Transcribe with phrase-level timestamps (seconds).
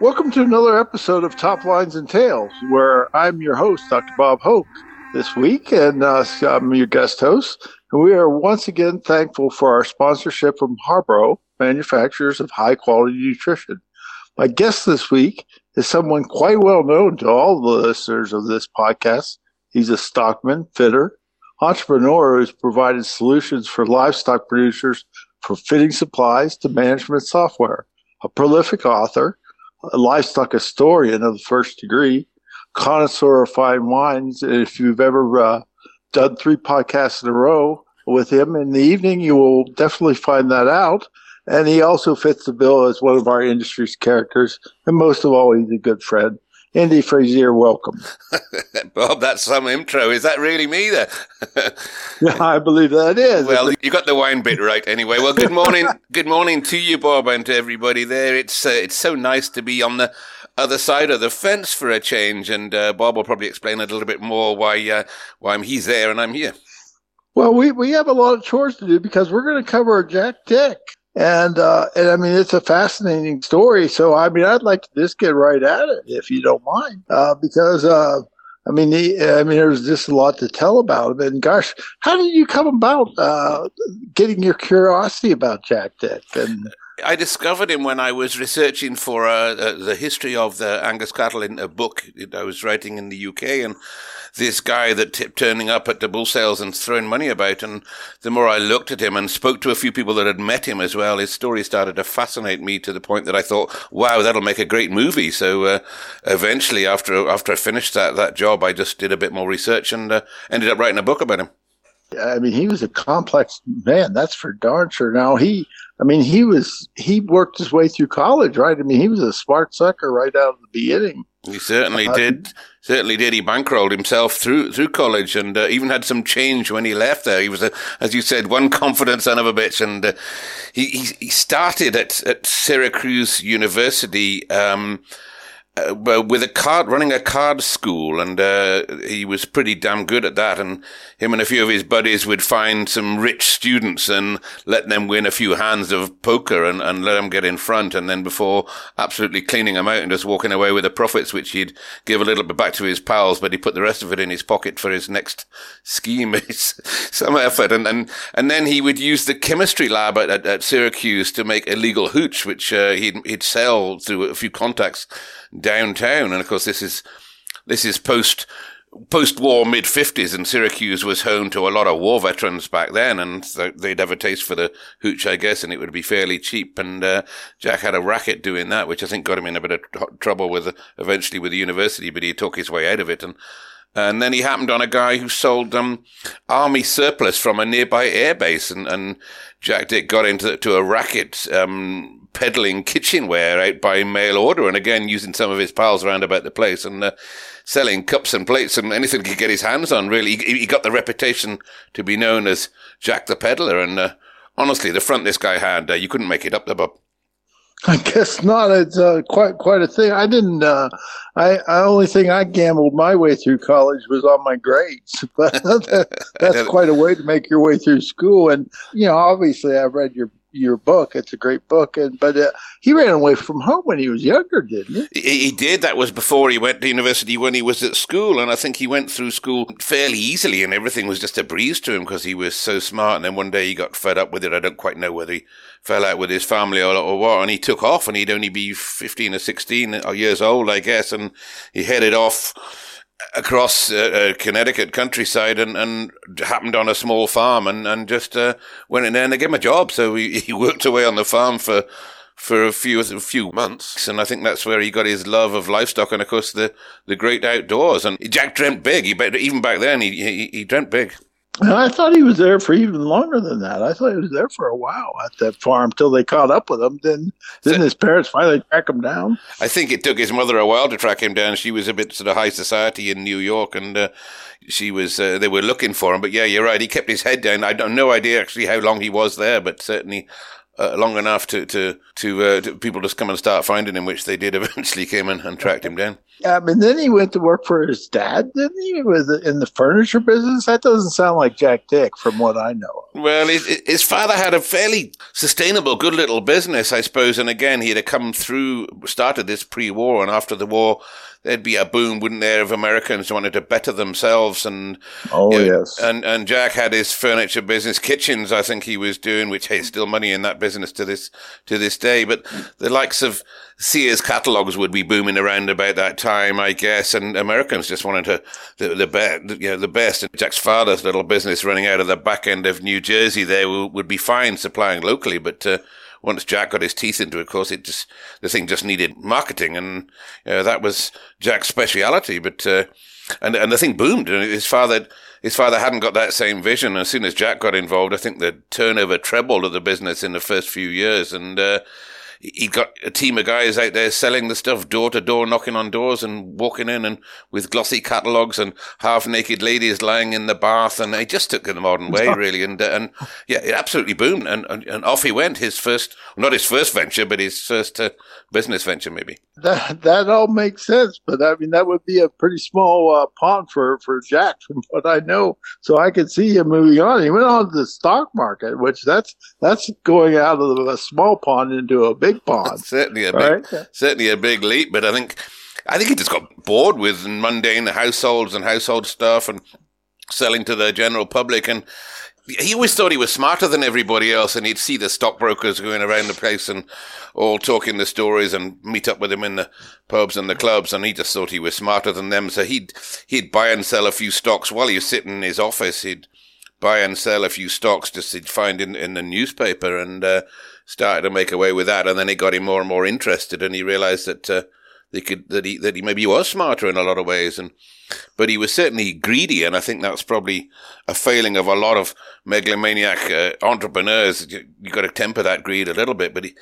[0.00, 4.14] Welcome to another episode of Top Lines and Tales, where I'm your host, Dr.
[4.16, 4.68] Bob Hoke,
[5.12, 7.68] this week, and uh, I'm your guest host.
[7.90, 13.18] And we are once again thankful for our sponsorship from Harbro, manufacturers of high quality
[13.18, 13.80] nutrition.
[14.36, 18.68] My guest this week is someone quite well known to all the listeners of this
[18.68, 19.38] podcast.
[19.70, 21.18] He's a stockman, fitter,
[21.60, 25.04] entrepreneur who's provided solutions for livestock producers
[25.40, 27.86] for fitting supplies to management software,
[28.22, 29.36] a prolific author
[29.92, 32.26] livestock historian of the first degree,
[32.74, 34.42] connoisseur of fine wines.
[34.42, 35.62] If you've ever uh,
[36.12, 40.50] done three podcasts in a row with him in the evening, you will definitely find
[40.50, 41.06] that out.
[41.46, 44.58] And he also fits the bill as one of our industry's characters.
[44.86, 46.38] And most of all, he's a good friend.
[46.78, 48.00] Andy Frazier, welcome.
[48.94, 50.10] Bob, that's some intro.
[50.10, 51.08] Is that really me there?
[52.22, 53.48] yeah, I believe that is.
[53.48, 55.18] Well, you got the wine bit right anyway.
[55.18, 55.88] Well, good morning.
[56.12, 58.36] good morning to you, Bob, and to everybody there.
[58.36, 60.12] It's uh, it's so nice to be on the
[60.56, 63.86] other side of the fence for a change, and uh, Bob will probably explain a
[63.86, 65.02] little bit more why uh,
[65.40, 66.54] why he's there and I'm here.
[67.34, 70.04] Well, we, we have a lot of chores to do because we're going to cover
[70.04, 70.78] Jack Dick.
[71.18, 73.88] And uh, and I mean, it's a fascinating story.
[73.88, 77.02] So I mean, I'd like to just get right at it, if you don't mind,
[77.10, 78.20] uh, because uh,
[78.68, 81.20] I mean, I mean, there's just a lot to tell about him.
[81.20, 83.68] And gosh, how did you come about uh,
[84.14, 86.22] getting your curiosity about Jack Dick?
[86.36, 86.72] And
[87.04, 91.42] I discovered him when I was researching for uh, the history of the Angus cattle
[91.42, 93.74] in a book that I was writing in the UK, and
[94.36, 97.62] this guy that kept turning up at the bull sales and throwing money about.
[97.62, 97.82] And
[98.22, 100.66] the more I looked at him and spoke to a few people that had met
[100.66, 103.74] him as well, his story started to fascinate me to the point that I thought,
[103.90, 105.30] wow, that'll make a great movie.
[105.30, 105.78] So uh,
[106.24, 109.92] eventually, after after I finished that that job, I just did a bit more research
[109.92, 111.50] and uh, ended up writing a book about him.
[112.20, 114.14] I mean, he was a complex man.
[114.14, 115.12] That's for darn sure.
[115.12, 115.66] Now he,
[116.00, 118.78] I mean, he was he worked his way through college, right?
[118.78, 121.24] I mean, he was a smart sucker right out of the beginning.
[121.44, 122.52] He certainly uh, did.
[122.80, 123.32] Certainly did.
[123.32, 127.24] He bankrolled himself through through college, and uh, even had some change when he left
[127.24, 127.40] there.
[127.40, 130.12] He was, a, as you said, one confident son of a bitch, and uh,
[130.72, 134.48] he, he, he started at at Syracuse University.
[134.50, 135.02] Um,
[135.78, 140.24] uh, with a card running a card school, and uh, he was pretty damn good
[140.24, 140.58] at that.
[140.58, 140.82] And
[141.18, 145.08] him and a few of his buddies would find some rich students and let them
[145.08, 147.94] win a few hands of poker and, and let them get in front.
[147.94, 148.66] And then before
[148.96, 152.24] absolutely cleaning them out and just walking away with the profits, which he'd give a
[152.24, 154.42] little bit back to his pals, but he put the rest of it in his
[154.42, 155.46] pocket for his next
[155.82, 156.34] scheme.
[156.50, 157.72] Some effort.
[157.72, 161.44] And, and, and then he would use the chemistry lab at, at, at Syracuse to
[161.44, 165.06] make illegal hooch, which uh, he'd, he'd sell through a few contacts
[165.58, 166.32] downtown.
[166.32, 167.02] And of course, this is,
[167.66, 168.46] this is post,
[169.10, 173.18] post-war mid 50s and Syracuse was home to a lot of war veterans back then
[173.18, 173.44] and
[173.76, 176.78] they'd have a taste for the hooch, I guess, and it would be fairly cheap.
[176.78, 177.22] And, uh,
[177.58, 180.20] Jack had a racket doing that, which I think got him in a bit of
[180.20, 183.22] trouble with, eventually with the university, but he took his way out of it.
[183.22, 183.34] And,
[183.94, 186.04] and then he happened on a guy who sold um,
[186.48, 189.16] army surplus from a nearby airbase, and, and
[189.60, 194.76] Jack Dick got into to a racket um, peddling kitchenware out by mail order, and
[194.76, 197.10] again using some of his pals around about the place and uh,
[197.64, 200.06] selling cups and plates and anything he could get his hands on.
[200.08, 201.58] Really, he, he, got the reputation
[201.94, 202.68] to be known as
[203.00, 204.14] Jack the Peddler, and uh,
[204.56, 206.90] honestly, the front this guy had, uh, you couldn't make it up, the Bob.
[207.88, 208.70] I guess not.
[208.70, 210.12] It's uh, quite quite a thing.
[210.12, 210.62] I didn't.
[210.62, 210.90] Uh,
[211.34, 215.60] I, I only thing I gambled my way through college was on my grades, but
[216.38, 218.48] that's quite a way to make your way through school.
[218.48, 221.14] And you know, obviously, I've read your your book.
[221.14, 222.50] It's a great book, and but uh,
[222.80, 225.20] he ran away from home when he was younger, didn't he?
[225.20, 225.38] he?
[225.46, 225.82] He did.
[225.82, 227.36] That was before he went to university.
[227.36, 230.72] When he was at school, and I think he went through school fairly easily, and
[230.72, 233.16] everything was just a breeze to him because he was so smart.
[233.16, 234.52] And then one day he got fed up with it.
[234.52, 235.46] I don't quite know whether he
[235.82, 238.48] fell out with his family or, or what, and he took off, and he'd only
[238.48, 241.30] be fifteen or sixteen years old, I guess, and
[241.72, 242.54] he headed off
[243.34, 243.96] across uh,
[244.32, 248.54] uh, Connecticut countryside and, and happened on a small farm and, and just uh,
[248.88, 249.90] went in there and they gave him a job.
[249.90, 251.84] So he, he worked away on the farm for
[252.36, 255.54] for a few a few months, and I think that's where he got his love
[255.54, 256.72] of livestock and of course the
[257.06, 258.04] the great outdoors.
[258.04, 259.06] And Jack dreamt big.
[259.06, 261.14] He even back then he he, he dreamt big.
[261.62, 263.82] I thought he was there for even longer than that.
[263.82, 266.70] I thought he was there for a while at that farm till they caught up
[266.70, 267.00] with him.
[267.02, 267.32] Then,
[267.62, 269.38] then his parents finally track him down.
[269.60, 271.56] I think it took his mother a while to track him down.
[271.56, 274.08] She was a bit sort of high society in New York, and uh,
[274.68, 275.18] she was.
[275.18, 276.20] Uh, they were looking for him.
[276.20, 276.80] But yeah, you're right.
[276.80, 277.64] He kept his head down.
[277.64, 280.28] I have no idea actually how long he was there, but certainly
[280.78, 284.04] uh, long enough to to to, uh, to, people just come and start finding him,
[284.04, 286.18] which they did eventually came and, and tracked him down.
[286.40, 289.02] Yeah, and then he went to work for his dad, didn't he?
[289.02, 290.66] Was in the furniture business.
[290.66, 293.04] That doesn't sound like Jack Dick, from what I know.
[293.14, 297.38] Well, his, his father had a fairly sustainable, good little business, I suppose.
[297.38, 301.00] And again, he had come through, started this pre-war, and after the war,
[301.42, 304.66] there'd be a boom, wouldn't there, of Americans who wanted to better themselves.
[304.66, 304.98] And
[305.32, 308.52] oh you know, yes, and and Jack had his furniture business, kitchens.
[308.52, 311.30] I think he was doing, which hey, still money in that business to this
[311.66, 312.24] to this day.
[312.24, 312.44] But
[312.78, 313.42] the likes of
[313.78, 318.24] Sears catalogs would be booming around about that time, I guess, and Americans just wanted
[318.24, 318.42] to
[318.78, 320.22] the the best, you know, the best.
[320.22, 323.68] And Jack's father's little business running out of the back end of New Jersey there
[323.68, 325.66] would be fine supplying locally, but.
[325.66, 325.78] Uh,
[326.22, 328.10] once Jack got his teeth into it, of course, it just
[328.40, 330.10] the thing just needed marketing, and
[330.46, 332.38] uh, that was Jack's speciality.
[332.38, 332.84] But uh,
[333.40, 334.28] and and the thing boomed.
[334.28, 335.06] And his father
[335.42, 336.96] his father hadn't got that same vision.
[336.96, 340.32] As soon as Jack got involved, I think the turnover trebled of the business in
[340.32, 341.80] the first few years, and uh,
[342.40, 345.74] he got a team of guys out there selling the stuff door to door, knocking
[345.74, 347.18] on doors and walking in and
[347.50, 351.00] with glossy catalogs and half naked ladies lying in the bath.
[351.00, 352.62] And he just took it the modern way, really.
[352.62, 353.10] And, uh, and
[353.48, 354.46] yeah, it absolutely boomed.
[354.46, 355.58] And, and, and, off he went.
[355.58, 358.10] His first, not his first venture, but his first uh,
[358.52, 359.38] business venture, maybe.
[359.56, 361.20] That, that all makes sense.
[361.26, 364.82] But I mean, that would be a pretty small uh, pond for, for Jack, from
[364.90, 365.58] what I know.
[365.80, 367.22] So I could see him moving on.
[367.22, 371.36] He went on to the stock market, which that's, that's going out of a small
[371.36, 372.80] pond into a big big pond.
[372.84, 375.36] certainly a big, certainly a big leap, but I think
[375.86, 379.60] I think he just got bored with mundane households and household stuff and
[380.30, 381.84] selling to the general public and
[382.48, 386.00] he always thought he was smarter than everybody else, and he'd see the stockbrokers going
[386.00, 386.84] around the place and
[387.34, 389.70] all talking the stories and meet up with him in the
[390.08, 392.48] pubs and the clubs, and he just thought he was smarter than them.
[392.48, 392.92] So he'd
[393.26, 396.02] he'd buy and sell a few stocks while he was sitting in his office.
[396.02, 396.26] He'd
[396.80, 400.42] buy and sell a few stocks just he'd find in in the newspaper, and uh,
[400.88, 403.62] started to make away with that, and then it got him more and more interested,
[403.62, 404.62] and he realized that uh,
[405.12, 407.58] they could that he that he maybe he was smarter in a lot of ways,
[407.58, 407.72] and
[408.38, 410.70] but he was certainly greedy, and I think that's probably
[411.06, 412.14] a failing of a lot of
[412.46, 414.50] megalomaniac uh, entrepreneurs.
[414.50, 416.56] You, you got to temper that greed a little bit, but he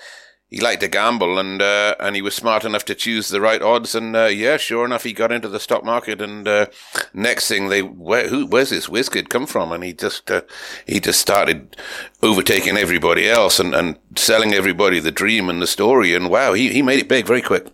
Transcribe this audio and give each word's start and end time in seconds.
he 0.48 0.60
liked 0.60 0.81
to 0.81 0.88
gamble 0.88 1.38
and 1.38 1.60
uh, 1.60 1.94
and 1.98 2.14
he 2.14 2.22
was 2.22 2.34
smart 2.34 2.64
enough 2.64 2.84
to 2.84 2.94
choose 2.94 3.28
the 3.28 3.40
right 3.40 3.62
odds 3.62 3.94
and 3.94 4.14
uh, 4.14 4.26
yeah 4.26 4.56
sure 4.56 4.84
enough 4.84 5.02
he 5.02 5.12
got 5.12 5.32
into 5.32 5.48
the 5.48 5.60
stock 5.60 5.84
market 5.84 6.20
and 6.20 6.46
uh, 6.46 6.66
next 7.12 7.48
thing 7.48 7.69
they 7.69 7.82
where 7.82 8.28
who 8.28 8.46
where's 8.46 8.70
this 8.70 8.88
whiz 8.88 9.08
kid 9.08 9.28
come 9.28 9.46
from 9.46 9.72
and 9.72 9.82
he 9.82 9.93
just 9.93 10.31
uh, 10.31 10.43
he 10.87 11.00
just 11.00 11.20
started 11.20 11.76
overtaking 12.22 12.76
everybody 12.76 13.28
else 13.28 13.58
and, 13.58 13.75
and 13.75 13.98
selling 14.14 14.54
everybody 14.54 15.00
the 15.00 15.12
dream 15.12 15.48
and 15.48 15.60
the 15.60 15.66
story 15.66 16.14
and 16.14 16.31
wow 16.31 16.52
he, 16.52 16.72
he 16.72 16.82
made 16.82 17.00
it 17.00 17.08
big 17.08 17.26
very 17.26 17.42
quick 17.42 17.66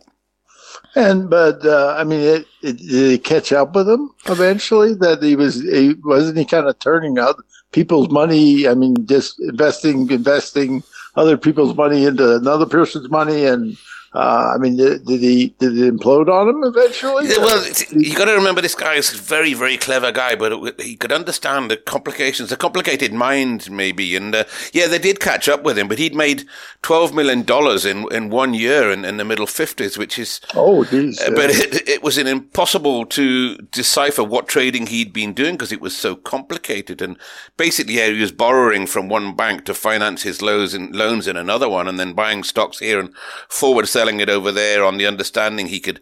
and 0.95 1.31
but 1.31 1.65
uh, 1.65 1.95
I 1.97 2.05
mean, 2.05 2.21
it, 2.21 2.47
it, 2.61 2.77
did 2.77 3.13
it 3.13 3.25
catch 3.25 3.51
up 3.51 3.75
with 3.75 3.89
him 3.89 4.11
eventually? 4.27 4.93
That 4.95 5.23
he 5.23 5.37
was 5.37 5.63
he 5.63 5.95
wasn't 6.05 6.37
he 6.37 6.45
kind 6.45 6.69
of 6.69 6.79
turning 6.81 7.19
out 7.19 7.37
people's 7.73 8.11
money? 8.11 8.69
I 8.69 8.75
mean, 8.75 9.07
just 9.07 9.41
investing, 9.41 10.11
investing 10.11 10.83
other 11.17 11.37
people's 11.37 11.76
money 11.76 12.05
into 12.05 12.37
another 12.37 12.67
person's 12.67 13.09
money 13.11 13.44
and 13.47 13.76
uh, 14.14 14.53
I 14.55 14.59
mean, 14.59 14.76
did, 14.76 15.06
did, 15.06 15.20
he 15.20 15.55
did 15.59 15.79
it 15.79 15.94
implode 15.94 16.29
on 16.29 16.49
him 16.49 16.62
eventually? 16.64 17.29
Well, 17.29 17.67
you 17.93 18.14
got 18.14 18.26
to 18.26 18.35
remember 18.35 18.61
this 18.61 18.75
guy 18.75 18.94
is 18.94 19.14
a 19.14 19.17
very 19.17 19.55
very 19.55 19.79
clever 19.79 20.12
guy, 20.12 20.35
but 20.35 20.53
it, 20.53 20.81
he 20.81 20.97
could 20.97 21.12
understand 21.12 21.70
the 21.70 21.79
complications, 21.79 22.53
a 22.53 22.56
complicated 22.56 23.14
mind 23.14 23.70
maybe, 23.70 24.14
and 24.14 24.35
uh, 24.35 24.44
yeah, 24.75 24.87
they 24.87 24.99
did 24.99 25.19
catch 25.19 25.49
up 25.49 25.62
with 25.62 25.79
him. 25.79 25.88
But 25.88 25.99
he'd 25.99 26.14
made 26.14 26.44
twelve 26.82 27.14
million 27.14 27.43
dollars 27.43 27.87
in 27.87 28.06
in 28.12 28.29
one 28.29 28.53
year 28.53 28.93
in, 28.93 29.06
in 29.06 29.17
the 29.17 29.25
middle 29.25 29.47
fifties, 29.47 29.97
which 29.97 30.19
is 30.19 30.41
oh, 30.55 30.85
geez, 30.85 31.19
uh, 31.20 31.31
but 31.31 31.49
it, 31.49 31.88
it 31.88 32.03
was 32.03 32.19
impossible 32.19 33.06
to 33.06 33.56
decipher 33.56 34.23
what 34.23 34.47
trading 34.47 34.88
he'd 34.88 35.15
been 35.15 35.32
doing 35.32 35.55
because 35.55 35.73
it 35.73 35.81
was 35.81 35.97
so 35.97 36.17
complicated. 36.17 37.00
And 37.00 37.17
basically, 37.56 37.94
yeah, 37.94 38.08
he 38.08 38.20
was 38.20 38.32
borrowing 38.32 38.87
from 38.87 39.08
one 39.08 39.35
bank 39.35 39.65
to 39.65 39.75
finance 39.75 40.23
his 40.23 40.43
loans 40.43 40.75
in 40.75 40.93
loans 40.93 41.26
in 41.26 41.37
another 41.38 41.69
one, 41.69 41.88
and 41.88 41.99
then 41.99 42.12
buying 42.12 42.44
stocks 42.44 42.79
here 42.79 43.00
and 43.00 43.15
forward 43.49 43.88
selling 43.88 44.02
selling 44.03 44.21
it 44.21 44.29
over 44.29 44.51
there 44.51 44.85
on 44.85 44.99
the 44.99 45.07
understanding 45.07 45.69
he 45.69 45.79
could 45.79 46.01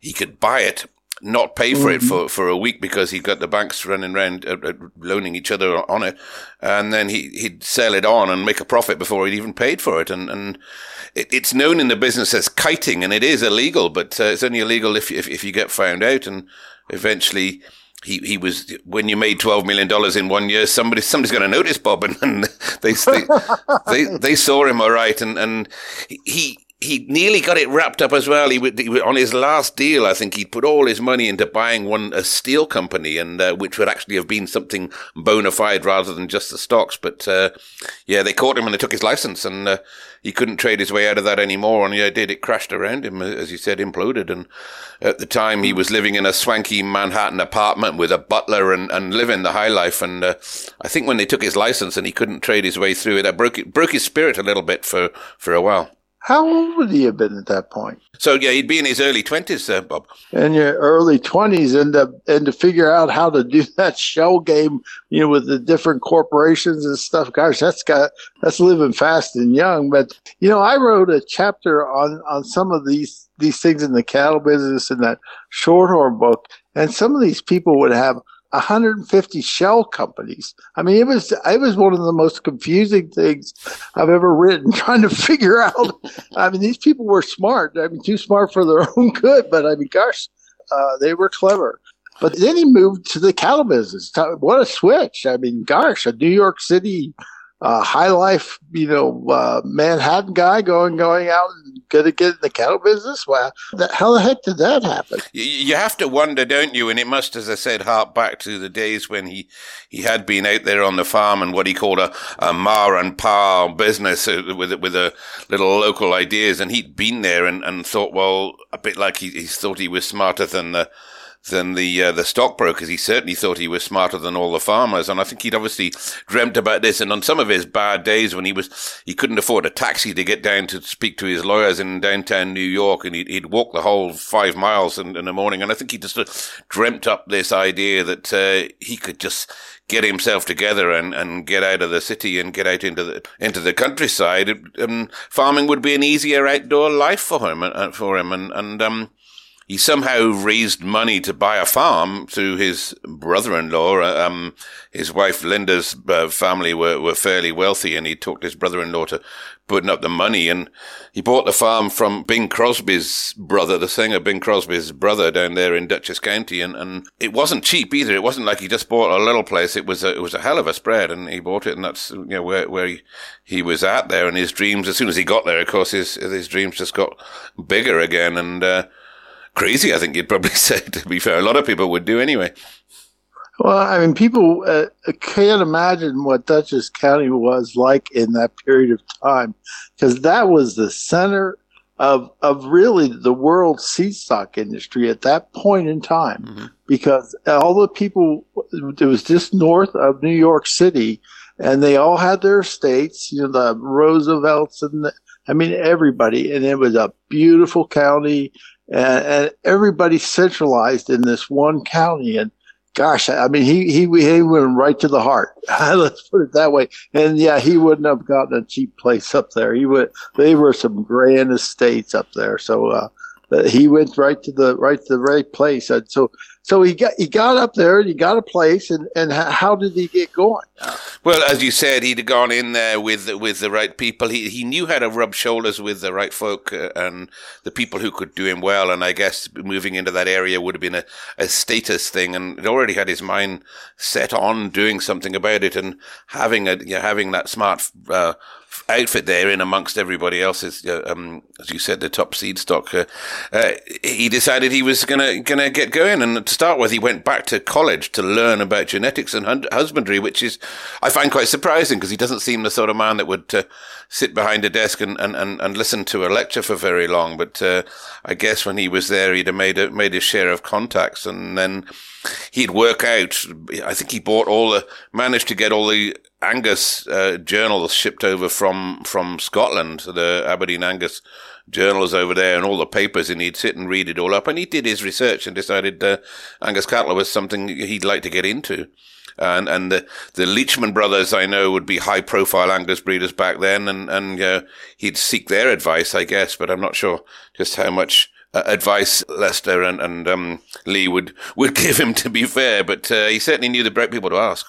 he 0.00 0.14
could 0.14 0.40
buy 0.40 0.60
it, 0.60 0.86
not 1.20 1.56
pay 1.56 1.74
for 1.74 1.90
mm-hmm. 1.90 1.96
it 1.96 2.02
for, 2.02 2.28
for 2.28 2.48
a 2.48 2.56
week 2.56 2.80
because 2.80 3.10
he 3.10 3.18
got 3.18 3.38
the 3.38 3.46
banks 3.46 3.84
running 3.84 4.14
around 4.14 4.46
uh, 4.46 4.56
uh, 4.62 4.72
loaning 4.96 5.34
each 5.34 5.50
other 5.50 5.90
on 5.90 6.02
it, 6.02 6.16
and 6.62 6.90
then 6.90 7.10
he 7.10 7.28
he'd 7.30 7.62
sell 7.62 7.92
it 7.92 8.06
on 8.06 8.30
and 8.30 8.46
make 8.46 8.60
a 8.60 8.64
profit 8.64 8.98
before 8.98 9.26
he'd 9.26 9.36
even 9.36 9.52
paid 9.52 9.82
for 9.82 10.00
it, 10.00 10.08
and 10.08 10.30
and 10.30 10.58
it, 11.14 11.30
it's 11.30 11.52
known 11.52 11.80
in 11.80 11.88
the 11.88 11.96
business 11.96 12.32
as 12.32 12.48
kiting, 12.48 13.04
and 13.04 13.12
it 13.12 13.22
is 13.22 13.42
illegal, 13.42 13.90
but 13.90 14.18
uh, 14.18 14.24
it's 14.24 14.42
only 14.42 14.60
illegal 14.60 14.96
if, 14.96 15.12
if 15.12 15.28
if 15.28 15.44
you 15.44 15.52
get 15.52 15.70
found 15.70 16.02
out, 16.02 16.26
and 16.26 16.48
eventually 16.88 17.62
he, 18.04 18.18
he 18.18 18.38
was 18.38 18.74
when 18.84 19.10
you 19.10 19.18
made 19.18 19.38
twelve 19.38 19.66
million 19.66 19.86
dollars 19.86 20.16
in 20.16 20.28
one 20.28 20.48
year. 20.48 20.66
Somebody 20.66 21.02
somebody's 21.02 21.32
going 21.32 21.50
to 21.50 21.56
notice 21.56 21.76
Bob, 21.76 22.04
and, 22.04 22.16
and 22.22 22.44
they, 22.80 22.92
they 22.92 23.22
they 23.86 24.04
they 24.16 24.34
saw 24.34 24.64
him 24.64 24.80
all 24.80 24.90
right, 24.90 25.20
and 25.20 25.38
and 25.38 25.68
he 26.24 26.63
he 26.80 27.06
nearly 27.08 27.40
got 27.40 27.56
it 27.56 27.68
wrapped 27.68 28.02
up 28.02 28.12
as 28.12 28.28
well. 28.28 28.50
He, 28.50 28.58
would, 28.58 28.78
he 28.78 29.00
on 29.00 29.16
his 29.16 29.32
last 29.32 29.76
deal, 29.76 30.04
I 30.04 30.12
think 30.12 30.34
he'd 30.34 30.52
put 30.52 30.64
all 30.64 30.86
his 30.86 31.00
money 31.00 31.28
into 31.28 31.46
buying 31.46 31.84
one 31.84 32.12
a 32.12 32.22
steel 32.22 32.66
company, 32.66 33.16
and 33.16 33.40
uh, 33.40 33.54
which 33.56 33.78
would 33.78 33.88
actually 33.88 34.16
have 34.16 34.28
been 34.28 34.46
something 34.46 34.92
bona 35.16 35.50
fide 35.50 35.84
rather 35.84 36.12
than 36.12 36.28
just 36.28 36.50
the 36.50 36.58
stocks. 36.58 36.96
But 36.96 37.26
uh, 37.26 37.50
yeah, 38.06 38.22
they 38.22 38.32
caught 38.32 38.58
him 38.58 38.64
and 38.64 38.74
they 38.74 38.78
took 38.78 38.92
his 38.92 39.02
license, 39.02 39.44
and 39.44 39.66
uh, 39.66 39.78
he 40.22 40.32
couldn't 40.32 40.58
trade 40.58 40.80
his 40.80 40.92
way 40.92 41.08
out 41.08 41.16
of 41.16 41.24
that 41.24 41.38
anymore. 41.38 41.86
And 41.86 41.94
yeah, 41.94 42.06
it 42.06 42.14
did. 42.14 42.30
It 42.30 42.42
crashed 42.42 42.72
around 42.72 43.04
him, 43.04 43.22
as 43.22 43.50
you 43.50 43.56
said, 43.56 43.78
imploded. 43.78 44.28
And 44.28 44.46
at 45.00 45.18
the 45.18 45.26
time, 45.26 45.62
he 45.62 45.72
was 45.72 45.90
living 45.90 46.16
in 46.16 46.26
a 46.26 46.32
swanky 46.32 46.82
Manhattan 46.82 47.40
apartment 47.40 47.96
with 47.96 48.12
a 48.12 48.18
butler 48.18 48.72
and, 48.72 48.90
and 48.90 49.14
living 49.14 49.42
the 49.42 49.52
high 49.52 49.68
life. 49.68 50.02
And 50.02 50.22
uh, 50.22 50.34
I 50.82 50.88
think 50.88 51.06
when 51.06 51.16
they 51.16 51.26
took 51.26 51.42
his 51.42 51.56
license 51.56 51.96
and 51.96 52.06
he 52.06 52.12
couldn't 52.12 52.40
trade 52.40 52.64
his 52.64 52.78
way 52.78 52.94
through 52.94 53.18
it, 53.18 53.22
that 53.22 53.36
broke 53.36 53.64
broke 53.66 53.92
his 53.92 54.04
spirit 54.04 54.38
a 54.38 54.42
little 54.42 54.62
bit 54.62 54.84
for 54.84 55.10
for 55.38 55.54
a 55.54 55.62
while. 55.62 55.90
How 56.24 56.48
old 56.48 56.78
would 56.78 56.90
he 56.90 57.04
have 57.04 57.18
been 57.18 57.36
at 57.36 57.44
that 57.46 57.70
point? 57.70 58.00
So 58.16 58.32
yeah, 58.32 58.50
he'd 58.50 58.66
be 58.66 58.78
in 58.78 58.86
his 58.86 58.98
early 58.98 59.22
twenties, 59.22 59.68
uh, 59.68 59.82
Bob. 59.82 60.06
In 60.32 60.54
your 60.54 60.72
early 60.78 61.18
twenties, 61.18 61.74
and 61.74 61.92
to 61.92 62.14
and 62.26 62.46
to 62.46 62.52
figure 62.52 62.90
out 62.90 63.10
how 63.10 63.28
to 63.28 63.44
do 63.44 63.62
that 63.76 63.98
shell 63.98 64.40
game, 64.40 64.80
you 65.10 65.20
know, 65.20 65.28
with 65.28 65.46
the 65.46 65.58
different 65.58 66.00
corporations 66.00 66.86
and 66.86 66.98
stuff. 66.98 67.30
Gosh, 67.30 67.60
that's 67.60 67.82
got 67.82 68.10
that's 68.40 68.58
living 68.58 68.94
fast 68.94 69.36
and 69.36 69.54
young. 69.54 69.90
But 69.90 70.18
you 70.40 70.48
know, 70.48 70.60
I 70.60 70.78
wrote 70.78 71.10
a 71.10 71.20
chapter 71.20 71.86
on 71.86 72.22
on 72.26 72.42
some 72.42 72.72
of 72.72 72.86
these 72.86 73.28
these 73.36 73.60
things 73.60 73.82
in 73.82 73.92
the 73.92 74.02
cattle 74.02 74.40
business 74.40 74.90
in 74.90 75.02
that 75.02 75.18
Shorthorn 75.52 76.18
book, 76.18 76.48
and 76.74 76.90
some 76.90 77.14
of 77.14 77.20
these 77.20 77.42
people 77.42 77.78
would 77.80 77.92
have 77.92 78.16
150 78.54 79.40
shell 79.42 79.84
companies. 79.84 80.54
I 80.76 80.82
mean, 80.82 80.96
it 80.96 81.06
was 81.06 81.32
it 81.32 81.60
was 81.60 81.76
one 81.76 81.92
of 81.92 82.00
the 82.00 82.12
most 82.12 82.44
confusing 82.44 83.10
things 83.10 83.52
I've 83.96 84.08
ever 84.08 84.34
written, 84.34 84.72
trying 84.72 85.02
to 85.02 85.10
figure 85.10 85.60
out. 85.60 86.00
I 86.36 86.50
mean, 86.50 86.60
these 86.60 86.78
people 86.78 87.04
were 87.04 87.22
smart. 87.22 87.76
I 87.76 87.88
mean, 87.88 88.02
too 88.02 88.16
smart 88.16 88.52
for 88.52 88.64
their 88.64 88.86
own 88.96 89.10
good, 89.10 89.46
but 89.50 89.66
I 89.66 89.74
mean, 89.74 89.88
gosh, 89.90 90.28
uh, 90.70 90.96
they 91.00 91.14
were 91.14 91.28
clever. 91.28 91.80
But 92.20 92.38
then 92.38 92.56
he 92.56 92.64
moved 92.64 93.10
to 93.10 93.18
the 93.18 93.32
cattle 93.32 93.64
business. 93.64 94.12
What 94.38 94.60
a 94.60 94.66
switch! 94.66 95.26
I 95.26 95.36
mean, 95.36 95.64
gosh, 95.64 96.06
a 96.06 96.12
New 96.12 96.28
York 96.28 96.60
City 96.60 97.12
uh, 97.64 97.82
high 97.82 98.08
life, 98.08 98.58
you 98.72 98.86
know, 98.86 99.26
uh, 99.30 99.62
Manhattan 99.64 100.34
guy 100.34 100.60
going 100.60 100.98
going 100.98 101.30
out 101.30 101.48
and 101.50 101.80
going 101.88 102.04
to 102.04 102.12
get 102.12 102.34
in 102.34 102.38
the 102.42 102.50
cattle 102.50 102.78
business. 102.78 103.26
Well, 103.26 103.54
how 103.90 104.12
the 104.12 104.20
heck 104.20 104.42
did 104.42 104.58
that 104.58 104.82
happen? 104.82 105.20
You 105.32 105.74
have 105.74 105.96
to 105.96 106.06
wonder, 106.06 106.44
don't 106.44 106.74
you? 106.74 106.90
And 106.90 106.98
it 106.98 107.06
must, 107.06 107.36
as 107.36 107.48
I 107.48 107.54
said, 107.54 107.80
hark 107.80 108.14
back 108.14 108.38
to 108.40 108.58
the 108.58 108.68
days 108.68 109.08
when 109.08 109.26
he 109.26 109.48
he 109.88 110.02
had 110.02 110.26
been 110.26 110.44
out 110.44 110.64
there 110.64 110.82
on 110.82 110.96
the 110.96 111.06
farm 111.06 111.40
and 111.40 111.54
what 111.54 111.66
he 111.66 111.72
called 111.72 112.00
a, 112.00 112.14
a 112.38 112.52
ma 112.52 112.98
and 112.98 113.16
pa 113.16 113.68
business 113.68 114.28
uh, 114.28 114.42
with 114.54 114.74
with 114.74 114.94
a 114.94 115.14
little 115.48 115.78
local 115.78 116.12
ideas, 116.12 116.60
and 116.60 116.70
he'd 116.70 116.94
been 116.94 117.22
there 117.22 117.46
and, 117.46 117.64
and 117.64 117.86
thought, 117.86 118.12
well, 118.12 118.56
a 118.74 118.78
bit 118.78 118.98
like 118.98 119.16
he, 119.16 119.30
he 119.30 119.46
thought 119.46 119.78
he 119.78 119.88
was 119.88 120.06
smarter 120.06 120.44
than 120.44 120.72
the 120.72 120.90
than 121.50 121.74
the 121.74 122.02
uh, 122.02 122.12
the 122.12 122.24
stockbrokers. 122.24 122.88
He 122.88 122.96
certainly 122.96 123.34
thought 123.34 123.58
he 123.58 123.68
was 123.68 123.82
smarter 123.82 124.18
than 124.18 124.36
all 124.36 124.52
the 124.52 124.60
farmers, 124.60 125.08
and 125.08 125.20
I 125.20 125.24
think 125.24 125.42
he'd 125.42 125.54
obviously 125.54 125.92
dreamt 126.26 126.56
about 126.56 126.82
this. 126.82 127.00
And 127.00 127.12
on 127.12 127.22
some 127.22 127.38
of 127.38 127.48
his 127.48 127.66
bad 127.66 128.02
days, 128.02 128.34
when 128.34 128.44
he 128.44 128.52
was 128.52 129.02
he 129.04 129.14
couldn't 129.14 129.38
afford 129.38 129.66
a 129.66 129.70
taxi 129.70 130.14
to 130.14 130.24
get 130.24 130.42
down 130.42 130.66
to 130.68 130.80
speak 130.82 131.18
to 131.18 131.26
his 131.26 131.44
lawyers 131.44 131.80
in 131.80 132.00
downtown 132.00 132.52
New 132.54 132.60
York, 132.60 133.04
and 133.04 133.14
he'd, 133.14 133.28
he'd 133.28 133.46
walk 133.46 133.72
the 133.72 133.82
whole 133.82 134.12
five 134.12 134.56
miles 134.56 134.98
in, 134.98 135.16
in 135.16 135.26
the 135.26 135.32
morning. 135.32 135.62
And 135.62 135.70
I 135.70 135.74
think 135.74 135.90
he 135.90 135.98
just 135.98 136.18
uh, 136.18 136.24
dreamt 136.68 137.06
up 137.06 137.26
this 137.28 137.52
idea 137.52 138.04
that 138.04 138.32
uh, 138.32 138.72
he 138.80 138.96
could 138.96 139.20
just 139.20 139.52
get 139.88 140.02
himself 140.02 140.46
together 140.46 140.90
and, 140.90 141.12
and 141.12 141.46
get 141.46 141.62
out 141.62 141.82
of 141.82 141.90
the 141.90 142.00
city 142.00 142.40
and 142.40 142.54
get 142.54 142.66
out 142.66 142.82
into 142.84 143.04
the 143.04 143.22
into 143.38 143.60
the 143.60 143.74
countryside. 143.74 144.48
And 144.78 145.12
farming 145.28 145.66
would 145.66 145.82
be 145.82 145.94
an 145.94 146.02
easier 146.02 146.46
outdoor 146.46 146.90
life 146.90 147.20
for 147.20 147.50
him 147.50 147.62
uh, 147.62 147.90
for 147.90 148.16
him, 148.16 148.32
and 148.32 148.50
and 148.52 148.80
um 148.80 149.10
he 149.66 149.78
somehow 149.78 150.26
raised 150.26 150.82
money 150.82 151.20
to 151.20 151.32
buy 151.32 151.56
a 151.56 151.64
farm 151.64 152.26
through 152.26 152.56
his 152.56 152.94
brother-in-law. 153.06 154.00
Uh, 154.00 154.26
um, 154.26 154.54
his 154.92 155.12
wife 155.12 155.42
Linda's 155.42 155.96
uh, 156.06 156.28
family 156.28 156.74
were, 156.74 157.00
were 157.00 157.14
fairly 157.14 157.50
wealthy, 157.50 157.96
and 157.96 158.06
he 158.06 158.14
talked 158.14 158.42
his 158.42 158.54
brother-in-law 158.54 159.06
to 159.06 159.22
putting 159.66 159.88
up 159.88 160.02
the 160.02 160.08
money. 160.10 160.50
And 160.50 160.68
he 161.12 161.22
bought 161.22 161.46
the 161.46 161.52
farm 161.52 161.88
from 161.88 162.24
Bing 162.24 162.50
Crosby's 162.50 163.32
brother, 163.38 163.78
the 163.78 163.88
singer 163.88 164.20
Bing 164.20 164.38
Crosby's 164.38 164.92
brother, 164.92 165.30
down 165.30 165.54
there 165.54 165.74
in 165.74 165.86
Dutchess 165.86 166.18
County. 166.18 166.60
And, 166.60 166.76
and 166.76 167.06
it 167.18 167.32
wasn't 167.32 167.64
cheap 167.64 167.94
either. 167.94 168.14
It 168.14 168.22
wasn't 168.22 168.46
like 168.46 168.60
he 168.60 168.68
just 168.68 168.90
bought 168.90 169.18
a 169.18 169.24
little 169.24 169.44
place. 169.44 169.76
It 169.76 169.86
was 169.86 170.04
a, 170.04 170.14
it 170.14 170.20
was 170.20 170.34
a 170.34 170.42
hell 170.42 170.58
of 170.58 170.66
a 170.66 170.74
spread, 170.74 171.10
and 171.10 171.30
he 171.30 171.40
bought 171.40 171.66
it, 171.66 171.76
and 171.76 171.84
that's 171.84 172.10
you 172.10 172.26
know 172.26 172.42
where 172.42 172.68
where 172.68 172.86
he, 172.86 173.00
he 173.42 173.62
was 173.62 173.82
at 173.82 174.10
there. 174.10 174.28
And 174.28 174.36
his 174.36 174.52
dreams, 174.52 174.88
as 174.88 174.98
soon 174.98 175.08
as 175.08 175.16
he 175.16 175.24
got 175.24 175.46
there, 175.46 175.60
of 175.60 175.68
course, 175.68 175.92
his 175.92 176.16
his 176.16 176.48
dreams 176.48 176.76
just 176.76 176.92
got 176.92 177.18
bigger 177.66 177.98
again, 177.98 178.36
and. 178.36 178.62
Uh, 178.62 178.86
crazy, 179.54 179.94
I 179.94 179.98
think 179.98 180.16
you'd 180.16 180.28
probably 180.28 180.50
say, 180.68 180.80
to 180.80 181.08
be 181.08 181.18
fair. 181.18 181.38
A 181.38 181.42
lot 181.42 181.56
of 181.56 181.66
people 181.66 181.90
would 181.90 182.04
do 182.04 182.20
anyway. 182.20 182.52
Well, 183.60 183.78
I 183.78 184.00
mean, 184.00 184.14
people 184.14 184.64
uh, 184.66 184.86
can't 185.20 185.62
imagine 185.62 186.24
what 186.24 186.46
Dutchess 186.46 186.88
County 186.88 187.30
was 187.30 187.76
like 187.76 188.10
in 188.10 188.32
that 188.32 188.56
period 188.64 188.90
of 188.90 189.00
time 189.22 189.54
because 189.94 190.22
that 190.22 190.48
was 190.48 190.74
the 190.74 190.90
center 190.90 191.58
of 191.98 192.30
of 192.42 192.64
really 192.64 193.08
the 193.08 193.32
world 193.32 193.80
seed 193.80 194.14
stock 194.14 194.58
industry 194.58 195.08
at 195.08 195.22
that 195.22 195.52
point 195.52 195.88
in 195.88 196.00
time 196.00 196.42
mm-hmm. 196.42 196.66
because 196.88 197.36
all 197.46 197.74
the 197.74 197.88
people 197.88 198.44
it 198.72 199.04
was 199.04 199.22
just 199.22 199.54
north 199.54 199.94
of 199.94 200.22
New 200.22 200.34
York 200.34 200.66
City 200.66 201.20
and 201.58 201.82
they 201.82 201.96
all 201.96 202.16
had 202.16 202.42
their 202.42 202.60
estates 202.60 203.30
you 203.30 203.42
know 203.42 203.48
the 203.48 203.76
Roosevelts 203.76 204.82
and 204.82 205.04
the, 205.04 205.12
I 205.46 205.52
mean 205.52 205.72
everybody 205.72 206.52
and 206.52 206.64
it 206.64 206.80
was 206.80 206.96
a 206.96 207.12
beautiful 207.28 207.86
county 207.86 208.52
and, 208.88 209.24
and 209.24 209.50
everybody 209.64 210.18
centralized 210.18 211.10
in 211.10 211.22
this 211.22 211.48
one 211.48 211.84
county. 211.84 212.36
And 212.36 212.50
gosh, 212.94 213.28
I 213.28 213.48
mean, 213.48 213.62
he 213.62 213.92
he 213.92 214.00
he 214.00 214.42
went 214.42 214.76
right 214.76 214.98
to 215.00 215.08
the 215.08 215.22
heart. 215.22 215.54
Let's 215.68 216.28
put 216.28 216.42
it 216.42 216.52
that 216.52 216.72
way. 216.72 216.88
And 217.12 217.38
yeah, 217.38 217.58
he 217.58 217.76
wouldn't 217.76 218.06
have 218.06 218.26
gotten 218.26 218.56
a 218.56 218.64
cheap 218.64 218.96
place 218.96 219.34
up 219.34 219.50
there. 219.50 219.74
He 219.74 219.86
would. 219.86 220.10
They 220.36 220.54
were 220.54 220.72
some 220.72 221.02
grand 221.02 221.52
estates 221.52 222.14
up 222.14 222.32
there. 222.34 222.58
So 222.58 222.86
uh, 222.86 223.08
he 223.66 223.88
went 223.88 224.16
right 224.16 224.42
to 224.42 224.52
the 224.52 224.76
right 224.76 224.98
to 224.98 225.14
the 225.14 225.18
right 225.18 225.50
place. 225.52 225.90
And 225.90 226.10
so 226.10 226.30
so 226.62 226.82
he 226.82 226.94
got 226.94 227.12
he 227.18 227.26
got 227.26 227.58
up 227.58 227.74
there 227.74 228.00
and 228.00 228.08
he 228.08 228.14
got 228.14 228.38
a 228.38 228.42
place 228.42 228.90
and 228.90 229.06
and 229.14 229.32
how 229.32 229.76
did 229.76 229.92
he 229.92 230.08
get 230.08 230.32
going? 230.32 230.64
Well 231.22 231.42
as 231.44 231.62
you 231.62 231.70
said 231.70 232.02
he'd 232.02 232.24
gone 232.24 232.50
in 232.50 232.72
there 232.72 232.98
with 232.98 233.32
with 233.34 233.60
the 233.60 233.70
right 233.70 233.96
people. 233.96 234.28
He 234.28 234.48
he 234.48 234.64
knew 234.64 234.86
how 234.86 234.98
to 234.98 235.10
rub 235.10 235.34
shoulders 235.34 235.80
with 235.80 236.00
the 236.00 236.12
right 236.12 236.32
folk 236.32 236.72
uh, 236.72 236.90
and 236.96 237.30
the 237.64 237.70
people 237.70 238.00
who 238.00 238.10
could 238.10 238.34
do 238.34 238.46
him 238.46 238.60
well. 238.60 238.90
And 238.90 239.04
i 239.04 239.12
guess 239.12 239.48
moving 239.54 239.94
into 239.94 240.10
that 240.10 240.28
area 240.28 240.60
would 240.60 240.74
have 240.74 240.80
been 240.80 240.94
a, 240.94 241.04
a 241.36 241.48
status 241.48 242.08
thing. 242.08 242.34
And 242.34 242.58
it 242.58 242.66
already 242.66 242.94
had 242.94 243.08
his 243.08 243.22
mind 243.22 243.62
set 243.98 244.32
on 244.32 244.70
doing 244.70 245.00
something 245.00 245.36
about 245.36 245.62
it. 245.62 245.76
And 245.76 245.96
having 246.28 246.66
a 246.66 246.76
you 246.76 246.94
know, 246.94 247.00
having 247.00 247.30
that 247.32 247.50
smart 247.50 247.90
uh, 248.08 248.34
outfit 248.88 249.26
there 249.26 249.50
in 249.50 249.60
amongst 249.60 249.96
everybody 249.96 250.42
else's, 250.42 250.84
uh, 250.84 251.02
um, 251.06 251.42
as 251.60 251.70
you 251.70 251.78
said, 251.78 252.00
the 252.00 252.08
top 252.08 252.34
seed 252.34 252.58
stock. 252.58 252.92
Uh, 252.92 253.04
uh, 253.52 253.72
he 254.02 254.28
decided 254.28 254.72
he 254.72 254.82
was 254.82 255.04
gonna 255.04 255.40
gonna 255.40 255.70
get 255.70 255.90
going, 255.90 256.22
and 256.22 256.46
to 256.46 256.54
start 256.54 256.78
with, 256.78 256.90
he 256.90 256.98
went 256.98 257.24
back 257.24 257.46
to 257.46 257.60
college 257.60 258.12
to 258.12 258.22
learn 258.22 258.60
about 258.60 258.88
genetics 258.88 259.34
and 259.34 259.66
husbandry, 259.72 260.18
which 260.18 260.42
is 260.42 260.58
I 261.02 261.10
find 261.10 261.30
quite 261.30 261.48
surprising 261.48 261.98
because 261.98 262.10
he 262.10 262.16
doesn't 262.16 262.40
seem 262.40 262.62
the 262.62 262.70
sort 262.70 262.90
of 262.90 262.96
man 262.96 263.16
that 263.18 263.26
would 263.26 263.54
uh, 263.54 263.62
sit 264.08 264.34
behind 264.34 264.64
a 264.64 264.70
desk 264.70 265.00
and, 265.00 265.18
and, 265.18 265.34
and, 265.34 265.60
and, 265.60 265.76
listen 265.76 266.04
to 266.04 266.24
a 266.24 266.28
lecture 266.28 266.62
for 266.62 266.76
very 266.76 267.08
long. 267.08 267.36
But 267.36 267.60
uh, 267.62 267.82
I 268.24 268.34
guess 268.34 268.64
when 268.64 268.76
he 268.76 268.88
was 268.88 269.08
there, 269.08 269.34
he'd 269.34 269.46
have 269.46 269.56
made 269.56 269.78
a, 269.78 269.90
made 269.90 270.20
share 270.22 270.50
of 270.50 270.62
contacts, 270.62 271.26
and 271.26 271.56
then 271.58 271.86
he'd 272.52 272.70
work 272.70 273.04
out. 273.04 273.44
I 273.84 273.94
think 273.94 274.10
he 274.10 274.20
bought 274.20 274.48
all 274.48 274.70
the 274.70 274.86
managed 275.12 275.48
to 275.48 275.54
get 275.54 275.72
all 275.72 275.88
the 275.88 276.16
Angus 276.42 277.06
uh, 277.06 277.38
journals 277.38 277.92
shipped 277.92 278.24
over 278.24 278.48
from 278.48 279.02
from 279.04 279.38
Scotland, 279.38 280.00
the 280.00 280.44
Aberdeen 280.46 280.82
Angus 280.82 281.22
journals 281.70 282.12
over 282.12 282.34
there, 282.34 282.56
and 282.56 282.64
all 282.64 282.76
the 282.76 282.86
papers, 282.86 283.30
and 283.30 283.40
he'd 283.40 283.56
sit 283.56 283.76
and 283.76 283.88
read 283.88 284.08
it 284.08 284.18
all 284.18 284.34
up. 284.34 284.46
And 284.46 284.58
he 284.58 284.66
did 284.66 284.84
his 284.84 285.02
research 285.02 285.46
and 285.46 285.56
decided 285.56 286.02
uh, 286.04 286.18
Angus 286.62 286.86
cattle 286.86 287.14
was 287.14 287.30
something 287.30 287.68
he'd 287.68 288.04
like 288.04 288.22
to 288.22 288.30
get 288.30 288.44
into. 288.44 288.88
And 289.38 289.68
and 289.68 289.90
the 289.90 290.06
the 290.34 290.44
Leachman 290.44 290.94
brothers, 290.94 291.32
I 291.32 291.46
know, 291.46 291.72
would 291.72 291.86
be 291.86 291.98
high 291.98 292.20
profile 292.20 292.70
Angus 292.70 293.00
breeders 293.00 293.32
back 293.32 293.58
then, 293.60 293.88
and 293.88 294.08
and 294.10 294.40
uh, 294.40 294.62
he'd 294.96 295.16
seek 295.16 295.48
their 295.48 295.70
advice, 295.70 296.14
I 296.14 296.24
guess, 296.24 296.56
but 296.56 296.70
I'm 296.70 296.80
not 296.80 296.94
sure 296.94 297.22
just 297.56 297.76
how 297.76 297.90
much 297.90 298.30
uh, 298.54 298.62
advice 298.66 299.24
Lester 299.28 299.82
and, 299.82 300.00
and 300.00 300.28
um, 300.28 300.60
Lee 300.86 301.08
would, 301.08 301.34
would 301.56 301.74
give 301.84 301.98
him, 301.98 302.14
to 302.14 302.30
be 302.30 302.44
fair, 302.44 302.84
but 302.84 303.10
uh, 303.10 303.26
he 303.26 303.38
certainly 303.38 303.68
knew 303.68 303.82
the 303.82 303.90
right 303.90 304.10
people 304.10 304.30
to 304.30 304.36
ask. 304.36 304.66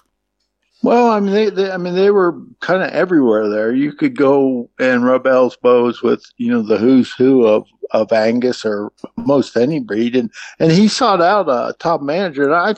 Well, 0.84 1.10
I 1.10 1.20
mean, 1.20 1.34
they, 1.34 1.50
they 1.50 1.72
I 1.72 1.78
mean, 1.78 1.96
they 1.96 2.12
were 2.12 2.40
kind 2.60 2.84
of 2.84 2.90
everywhere 2.92 3.50
there. 3.50 3.74
You 3.74 3.92
could 3.92 4.16
go 4.16 4.70
and 4.78 5.04
rub 5.04 5.26
elbows 5.26 6.04
with, 6.04 6.24
you 6.38 6.52
know, 6.52 6.62
the 6.62 6.78
who's 6.78 7.12
who 7.14 7.46
of, 7.46 7.66
of 7.92 8.12
Angus 8.12 8.66
or 8.66 8.92
most 9.18 9.58
any 9.58 9.80
breed, 9.80 10.16
and 10.16 10.32
and 10.60 10.72
he 10.72 10.88
sought 10.88 11.22
out 11.22 11.50
a 11.50 11.74
top 11.80 12.02
manager. 12.02 12.44
And 12.44 12.54
I, 12.54 12.70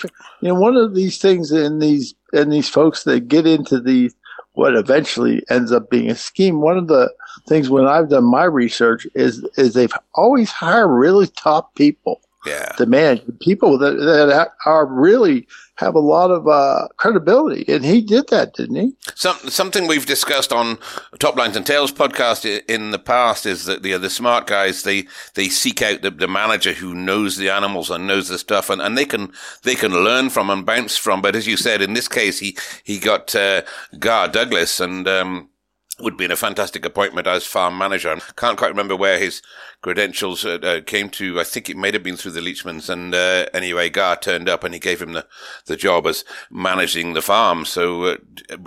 you 0.41 0.47
know, 0.47 0.55
one 0.55 0.77
of 0.77 0.95
these 0.95 1.17
things 1.17 1.51
in 1.51 1.79
these 1.79 2.13
and 2.33 2.51
these 2.51 2.69
folks 2.69 3.03
that 3.03 3.27
get 3.27 3.47
into 3.47 3.79
these 3.79 4.15
what 4.53 4.75
eventually 4.75 5.43
ends 5.49 5.71
up 5.71 5.89
being 5.89 6.09
a 6.09 6.15
scheme. 6.15 6.61
One 6.61 6.77
of 6.77 6.87
the 6.87 7.13
things 7.47 7.69
when 7.69 7.85
I've 7.85 8.09
done 8.09 8.23
my 8.23 8.43
research 8.43 9.07
is 9.15 9.43
is 9.57 9.73
they've 9.73 9.93
always 10.13 10.51
hired 10.51 10.89
really 10.89 11.27
top 11.27 11.75
people 11.75 12.21
yeah. 12.45 12.71
to 12.77 12.85
manage 12.85 13.21
people 13.39 13.77
that 13.77 13.93
that 13.93 14.53
are 14.65 14.85
really 14.85 15.47
have 15.75 15.93
a 15.93 15.99
lot 15.99 16.31
of 16.31 16.47
uh, 16.47 16.87
credibility, 16.97 17.63
and 17.71 17.85
he 17.85 18.01
did 18.01 18.29
that, 18.29 18.53
didn't 18.55 18.75
he? 18.75 18.93
Some, 19.13 19.37
something 19.47 19.85
we've 19.85 20.07
discussed 20.07 20.51
on 20.51 20.79
Top 21.19 21.35
Lines 21.35 21.55
and 21.55 21.65
Tales 21.65 21.91
podcast 21.91 22.63
in 22.67 22.89
the 22.89 22.99
past 22.99 23.45
is 23.45 23.65
that 23.65 23.83
the 23.83 23.95
the 23.97 24.09
smart 24.09 24.47
guys 24.47 24.83
they 24.83 25.07
they 25.35 25.49
seek 25.49 25.81
out 25.81 26.01
the, 26.01 26.09
the 26.09 26.27
manager 26.27 26.73
who 26.73 26.95
knows 26.95 27.37
the 27.37 27.49
animals 27.49 27.91
and 27.91 28.07
knows 28.07 28.27
the 28.27 28.39
stuff, 28.39 28.69
and, 28.69 28.81
and 28.81 28.97
they 28.97 29.05
can 29.05 29.31
they 29.63 29.75
can 29.75 29.91
learn 29.91 30.29
from 30.29 30.49
and 30.49 30.65
bounce 30.65 30.97
from. 30.97 31.21
But 31.21 31.35
as 31.35 31.47
you 31.47 31.57
said, 31.57 31.81
in 31.81 31.93
this 31.93 32.07
case, 32.07 32.39
he 32.39 32.57
he 32.83 32.97
got 32.97 33.35
uh, 33.35 33.61
Gar 33.99 34.27
Douglas 34.27 34.79
and. 34.79 35.07
Um, 35.07 35.49
would 35.99 36.15
be 36.15 36.25
in 36.25 36.31
a 36.31 36.35
fantastic 36.35 36.85
appointment 36.85 37.25
as 37.25 37.45
farm 37.45 37.77
manager. 37.77 38.11
I 38.11 38.19
can't 38.35 38.57
quite 38.57 38.69
remember 38.69 38.95
where 38.95 39.17
his 39.17 39.41
credentials 39.81 40.45
uh, 40.45 40.59
uh, 40.61 40.81
came 40.81 41.09
to. 41.11 41.39
I 41.39 41.43
think 41.43 41.69
it 41.69 41.77
may 41.77 41.91
have 41.91 42.03
been 42.03 42.17
through 42.17 42.31
the 42.31 42.41
Leachmans. 42.41 42.87
And 42.87 43.15
uh, 43.15 43.47
anyway, 43.51 43.89
Gar 43.89 44.15
turned 44.15 44.47
up 44.47 44.63
and 44.63 44.75
he 44.75 44.79
gave 44.79 45.01
him 45.01 45.13
the, 45.13 45.25
the 45.65 45.75
job 45.75 46.05
as 46.05 46.23
managing 46.51 47.13
the 47.13 47.21
farm. 47.21 47.65
So 47.65 48.03
uh, 48.03 48.17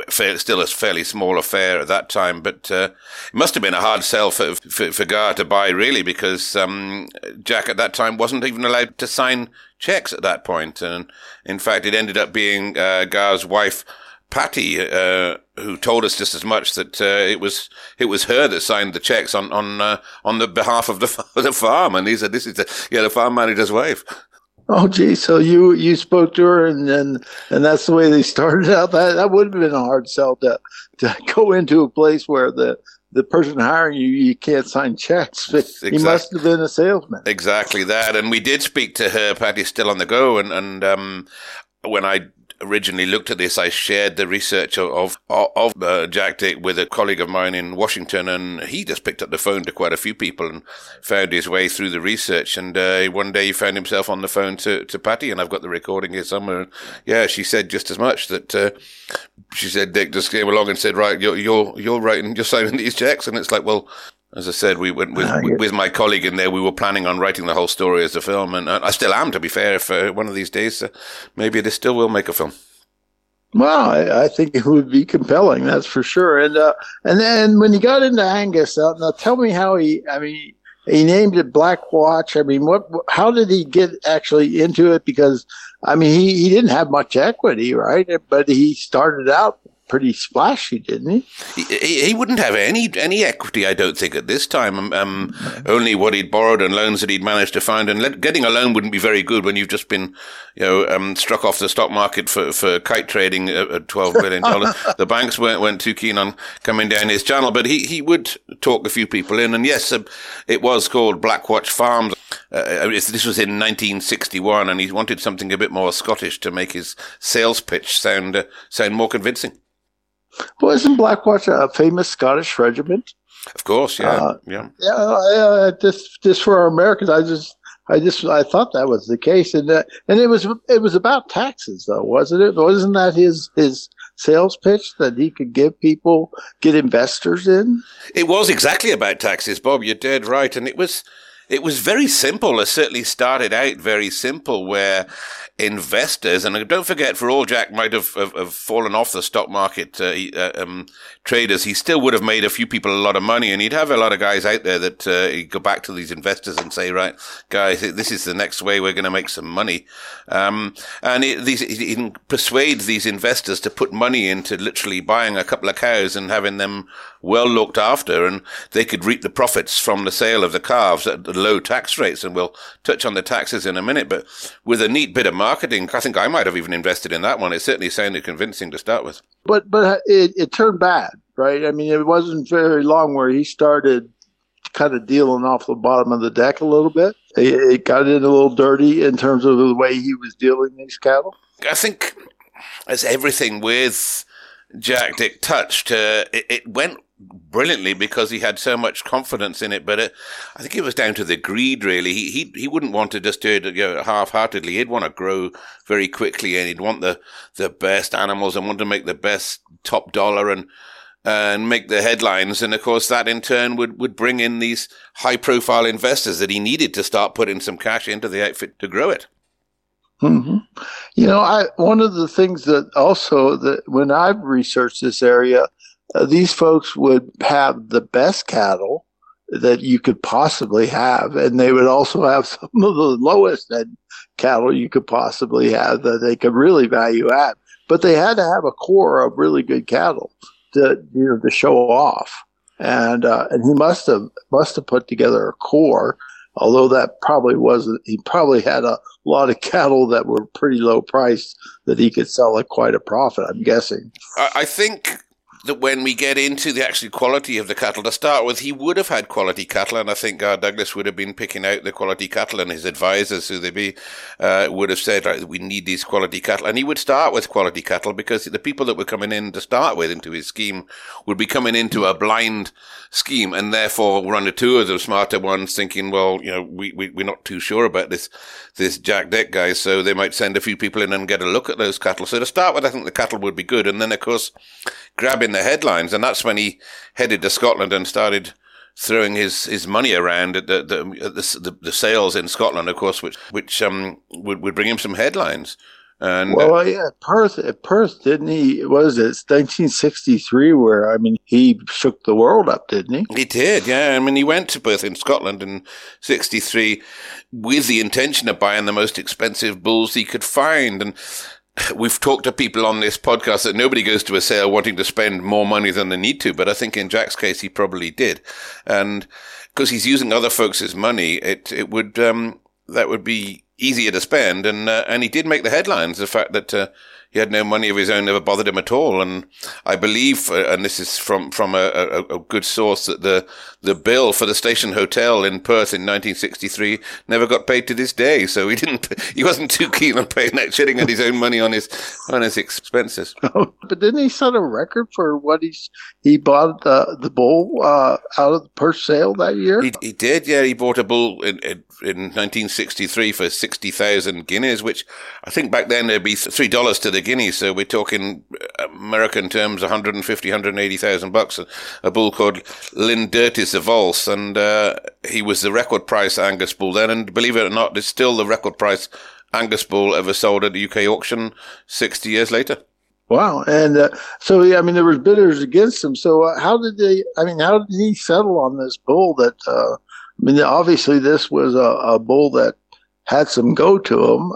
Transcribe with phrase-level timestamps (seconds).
[0.09, 2.91] still a fairly small affair at that time, but uh,
[3.29, 6.57] it must have been a hard sell for, for, for Gar to buy really because
[6.57, 7.09] um,
[7.43, 10.83] Jack at that time wasn't even allowed to sign checks at that point.
[10.83, 11.11] And
[11.45, 13.85] in fact, it ended up being Gar's wife
[14.31, 17.69] Patty, uh, who told us just as much that uh, it was
[17.99, 21.25] it was her that signed the checks on on uh, on the behalf of the
[21.41, 24.05] the farm, and he said, "This is the yeah the farm manager's wife."
[24.73, 28.23] Oh, gee, so you you spoke to her, and and and that's the way they
[28.37, 28.93] started out.
[28.93, 30.61] That that would have been a hard sell to
[30.99, 32.79] to go into a place where the
[33.13, 35.49] the person hiring you you can't sign checks.
[35.51, 35.99] But exactly.
[35.99, 37.23] He must have been a salesman.
[37.27, 38.15] Exactly that.
[38.15, 39.35] And we did speak to her.
[39.35, 41.27] Patty's still on the go, and and um,
[41.83, 42.29] when I
[42.61, 44.91] originally looked at this, I shared the research of
[45.29, 49.05] of, of uh, Jack Dick with a colleague of mine in Washington, and he just
[49.05, 50.63] picked up the phone to quite a few people and
[51.03, 52.57] found his way through the research.
[52.57, 55.49] And uh, one day he found himself on the phone to, to Patty, and I've
[55.49, 56.67] got the recording here somewhere.
[57.07, 58.71] Yeah, she said just as much that uh,
[59.55, 62.77] she said Dick just came along and said, "Right, you're you're you're writing, you're signing
[62.77, 63.89] these checks," and it's like, well,
[64.37, 66.51] as I said, we went with, uh, with my colleague in there.
[66.51, 69.33] We were planning on writing the whole story as a film, and I still am,
[69.33, 69.75] to be fair.
[69.75, 70.89] If uh, one of these days, uh,
[71.35, 72.53] maybe they still will make a film.
[73.53, 76.39] Well, I, I, think it would be compelling, that's for sure.
[76.39, 80.07] And uh, and then when he got into Angus, uh, now tell me how he.
[80.09, 80.55] I mean,
[80.87, 82.37] he named it Black Watch.
[82.37, 82.89] I mean, what?
[83.09, 85.05] How did he get actually into it?
[85.05, 85.45] Because
[85.83, 88.09] I mean, he, he didn't have much equity, right?
[88.29, 89.59] But he started out
[89.91, 91.27] pretty splashy, didn't he?
[91.57, 92.07] he?
[92.07, 94.79] He, wouldn't have any any equity, I don't think, at this time.
[94.79, 95.35] Um, um
[95.67, 97.91] only what he'd borrowed and loans that he'd managed to find.
[97.91, 100.15] And let, getting a loan wouldn't be very good when you've just been,
[100.55, 104.43] you know, um, struck off the stock market for, for kite trading at twelve billion
[104.43, 104.75] dollars.
[104.97, 108.31] the banks weren't weren't too keen on coming down his channel, but he he would
[108.61, 109.55] talk a few people in.
[109.55, 110.05] And yes, uh,
[110.47, 112.15] it was called Blackwatch Farms.
[112.53, 116.73] Uh, this was in 1961, and he wanted something a bit more Scottish to make
[116.73, 119.59] his sales pitch sound uh, sound more convincing.
[120.61, 123.15] Well, isn't Blackwatch a famous Scottish regiment?
[123.55, 124.95] Of course, yeah, uh, yeah, yeah.
[124.95, 127.57] Uh, just, just for our Americans, I just,
[127.89, 130.95] I just, I thought that was the case, and uh, and it was, it was
[130.95, 132.55] about taxes, though, wasn't it?
[132.55, 137.83] Wasn't that his his sales pitch that he could give people, get investors in?
[138.15, 139.83] It was exactly about taxes, Bob.
[139.83, 141.03] You're dead right, and it was
[141.51, 142.61] it was very simple.
[142.61, 145.07] It certainly started out very simple, where
[145.59, 149.51] investors, and don't forget, for all Jack might have, have, have fallen off the stock
[149.51, 150.87] market uh, uh, um,
[151.25, 153.73] traders, he still would have made a few people a lot of money, and he'd
[153.73, 156.57] have a lot of guys out there that uh, he'd go back to these investors
[156.57, 157.15] and say, right,
[157.51, 159.87] guys, this is the next way we're going to make some money.
[160.29, 165.45] Um, and it, these, he persuades these investors to put money into literally buying a
[165.45, 166.87] couple of cows and having them
[167.23, 168.41] well looked after, and
[168.71, 171.99] they could reap the profits from the sale of the calves at the low tax
[171.99, 172.25] rates.
[172.25, 172.55] And we'll
[172.85, 174.27] touch on the taxes in a minute, but
[174.65, 177.41] with a neat bit of marketing, I think I might have even invested in that
[177.41, 177.53] one.
[177.53, 179.21] It certainly sounded convincing to start with.
[179.45, 181.65] But but it, it turned bad, right?
[181.65, 184.09] I mean, it wasn't very long where he started
[184.73, 187.17] kind of dealing off the bottom of the deck a little bit.
[187.37, 190.77] It, it got in a little dirty in terms of the way he was dealing
[190.77, 191.35] these cattle.
[191.69, 192.15] I think
[192.87, 194.25] as everything with
[194.79, 199.73] Jack Dick touched, uh, it, it, went brilliantly because he had so much confidence in
[199.73, 199.85] it.
[199.85, 200.13] But it,
[200.57, 202.13] I think it was down to the greed, really.
[202.13, 204.77] He he, he wouldn't want to just do it you know, half-heartedly.
[204.77, 205.51] He'd want to grow
[205.87, 207.21] very quickly, and he'd want the
[207.57, 210.67] the best animals and want to make the best top dollar and
[211.25, 212.63] and make the headlines.
[212.63, 216.51] And of course, that in turn would, would bring in these high profile investors that
[216.51, 219.27] he needed to start putting some cash into the outfit to grow it.
[220.23, 220.59] Mm-hmm.
[221.15, 225.67] You know, I one of the things that also that when I've researched this area,
[226.15, 229.07] uh, these folks would have the best cattle
[229.49, 233.97] that you could possibly have, and they would also have some of the lowest end
[234.37, 237.55] cattle you could possibly have that they could really value add.
[237.89, 240.33] But they had to have a core of really good cattle
[240.75, 242.33] to you know to show off,
[242.79, 246.17] and uh, and he must have must have put together a core.
[246.57, 251.01] Although that probably wasn't, he probably had a lot of cattle that were pretty low
[251.01, 253.47] priced that he could sell at quite a profit.
[253.49, 254.13] I'm guessing.
[254.37, 255.21] I think
[255.65, 258.73] that when we get into the actual quality of the cattle to start with, he
[258.73, 261.85] would have had quality cattle, and I think uh, Douglas would have been picking out
[261.85, 263.95] the quality cattle, and his advisors, who they be,
[264.39, 267.83] uh, would have said, we need these quality cattle, and he would start with quality
[267.83, 270.87] cattle because the people that were coming in to start with into his scheme
[271.27, 272.73] would be coming into a blind
[273.11, 276.93] scheme, and therefore one or two of the smarter ones thinking, well, you know, we,
[276.93, 278.31] we we're not too sure about this
[278.77, 281.47] this Jack Dick guy, so they might send a few people in and get a
[281.47, 282.25] look at those cattle.
[282.25, 284.53] So to start with, I think the cattle would be good, and then of course
[285.21, 286.81] grabbing the headlines, and that's when he
[287.15, 288.55] headed to Scotland and started
[288.99, 291.05] throwing his, his money around at the the,
[291.61, 295.15] the, the sales in Scotland, of course, which which um would, would bring him some
[295.15, 295.77] headlines.
[296.23, 298.85] And well, uh, yeah, Perth, Perth, didn't he?
[298.85, 300.75] Was it 1963?
[300.75, 303.27] Where I mean, he shook the world up, didn't he?
[303.35, 304.17] He did, yeah.
[304.17, 305.83] I mean, he went to Perth in Scotland in
[306.21, 307.03] '63
[307.53, 311.15] with the intention of buying the most expensive bulls he could find, and
[311.95, 315.05] we've talked to people on this podcast that nobody goes to a sale wanting to
[315.05, 318.11] spend more money than they need to, but I think in Jack's case, he probably
[318.11, 318.41] did.
[318.87, 319.27] And
[319.75, 324.21] because he's using other folks' money, it, it would, um, that would be easier to
[324.21, 324.67] spend.
[324.67, 326.19] And, uh, and he did make the headlines.
[326.19, 326.89] The fact that, uh,
[327.31, 329.23] he had no money of his own, never bothered him at all.
[329.23, 329.47] And
[329.87, 333.47] I believe, uh, and this is from from a, a, a, good source, that the
[333.83, 338.13] the bill for the station hotel in Perth in 1963 never got paid to this
[338.13, 338.47] day.
[338.47, 341.61] So he didn't, he wasn't too keen on paying that shitting and his own money
[341.61, 341.89] on his
[342.31, 343.37] on his expenses.
[343.43, 345.89] but didn't he set a record for what he's
[346.23, 349.81] he bought the the bull uh, out of the Perth sale that year?
[349.83, 350.65] He, he did, yeah.
[350.65, 355.07] He bought a bull in, in, in 1963 for sixty thousand guineas, which
[355.45, 357.59] I think back then there'd be three dollars to the the guineas.
[357.59, 358.45] So we're talking
[358.79, 361.59] American terms, 150, 180,000 bucks.
[361.59, 361.67] A,
[362.03, 362.63] a, bull called
[362.95, 364.97] Lindertis Evulse, and uh,
[365.29, 367.11] he was the record price Angus bull then.
[367.11, 369.09] And believe it or not, it's still the record price
[369.53, 371.53] Angus bull ever sold at the UK auction
[371.87, 372.79] 60 years later.
[373.29, 373.63] Wow.
[373.63, 376.17] And uh, so, yeah, I mean, there was bidders against him.
[376.17, 379.55] So uh, how did they, I mean, how did he settle on this bull that,
[379.69, 379.97] uh, I
[380.39, 382.75] mean, obviously this was a, a bull that
[383.27, 384.53] had some go to him.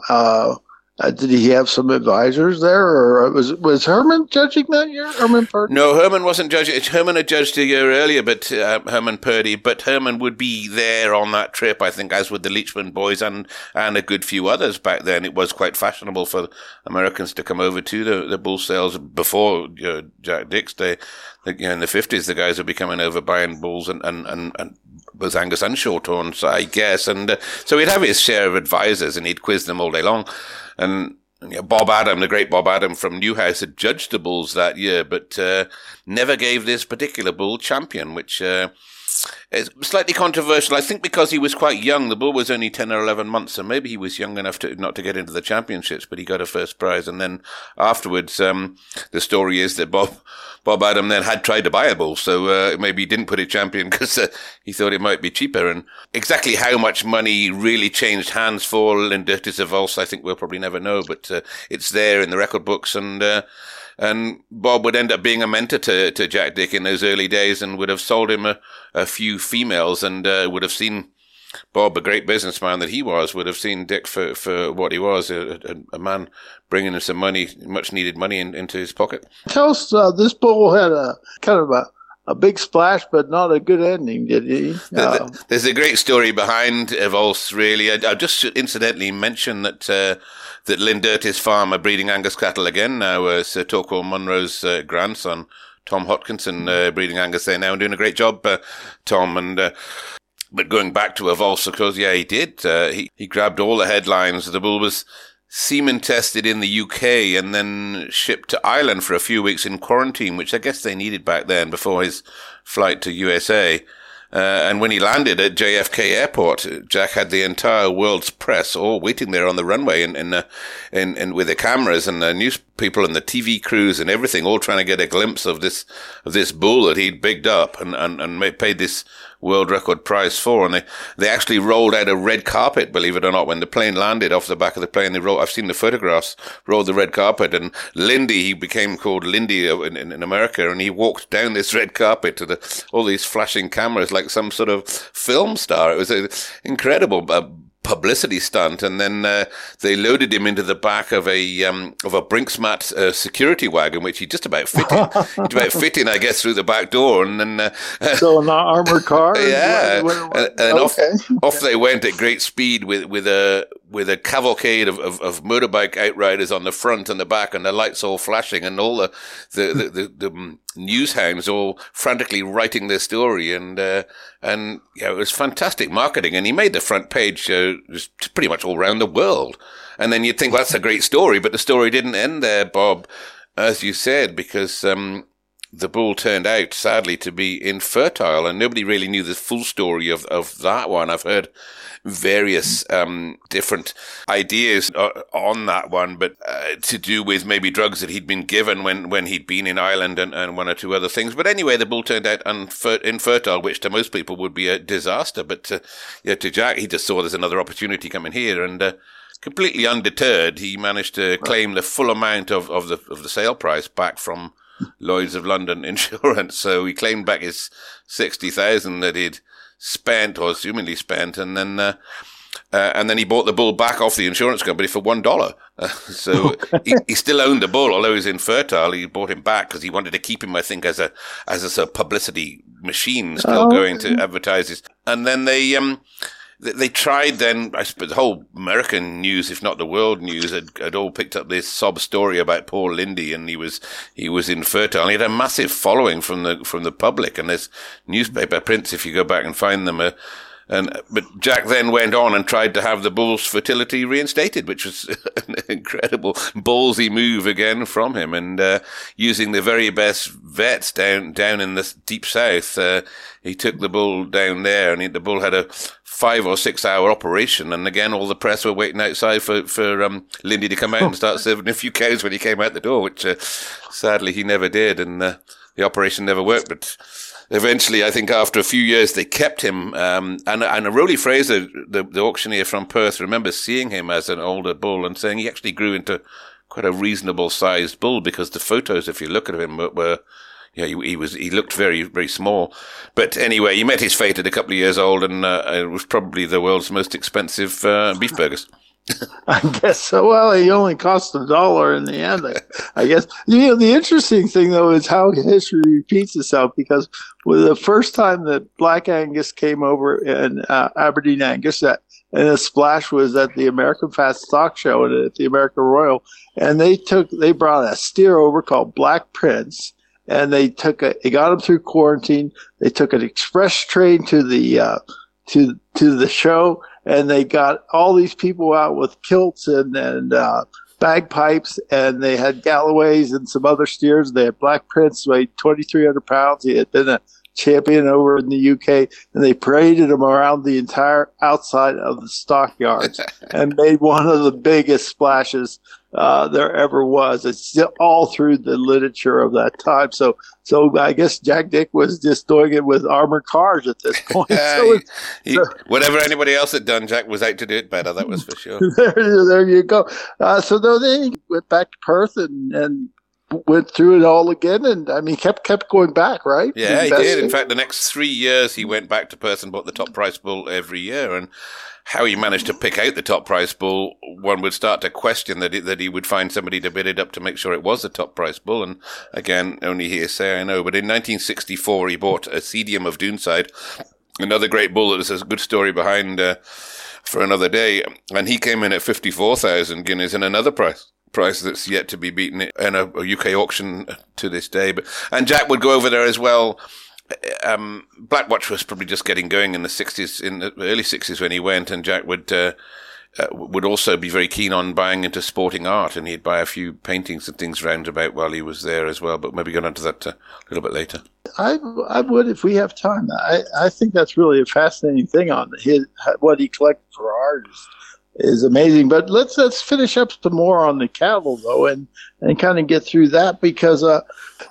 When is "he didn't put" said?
53.03-53.39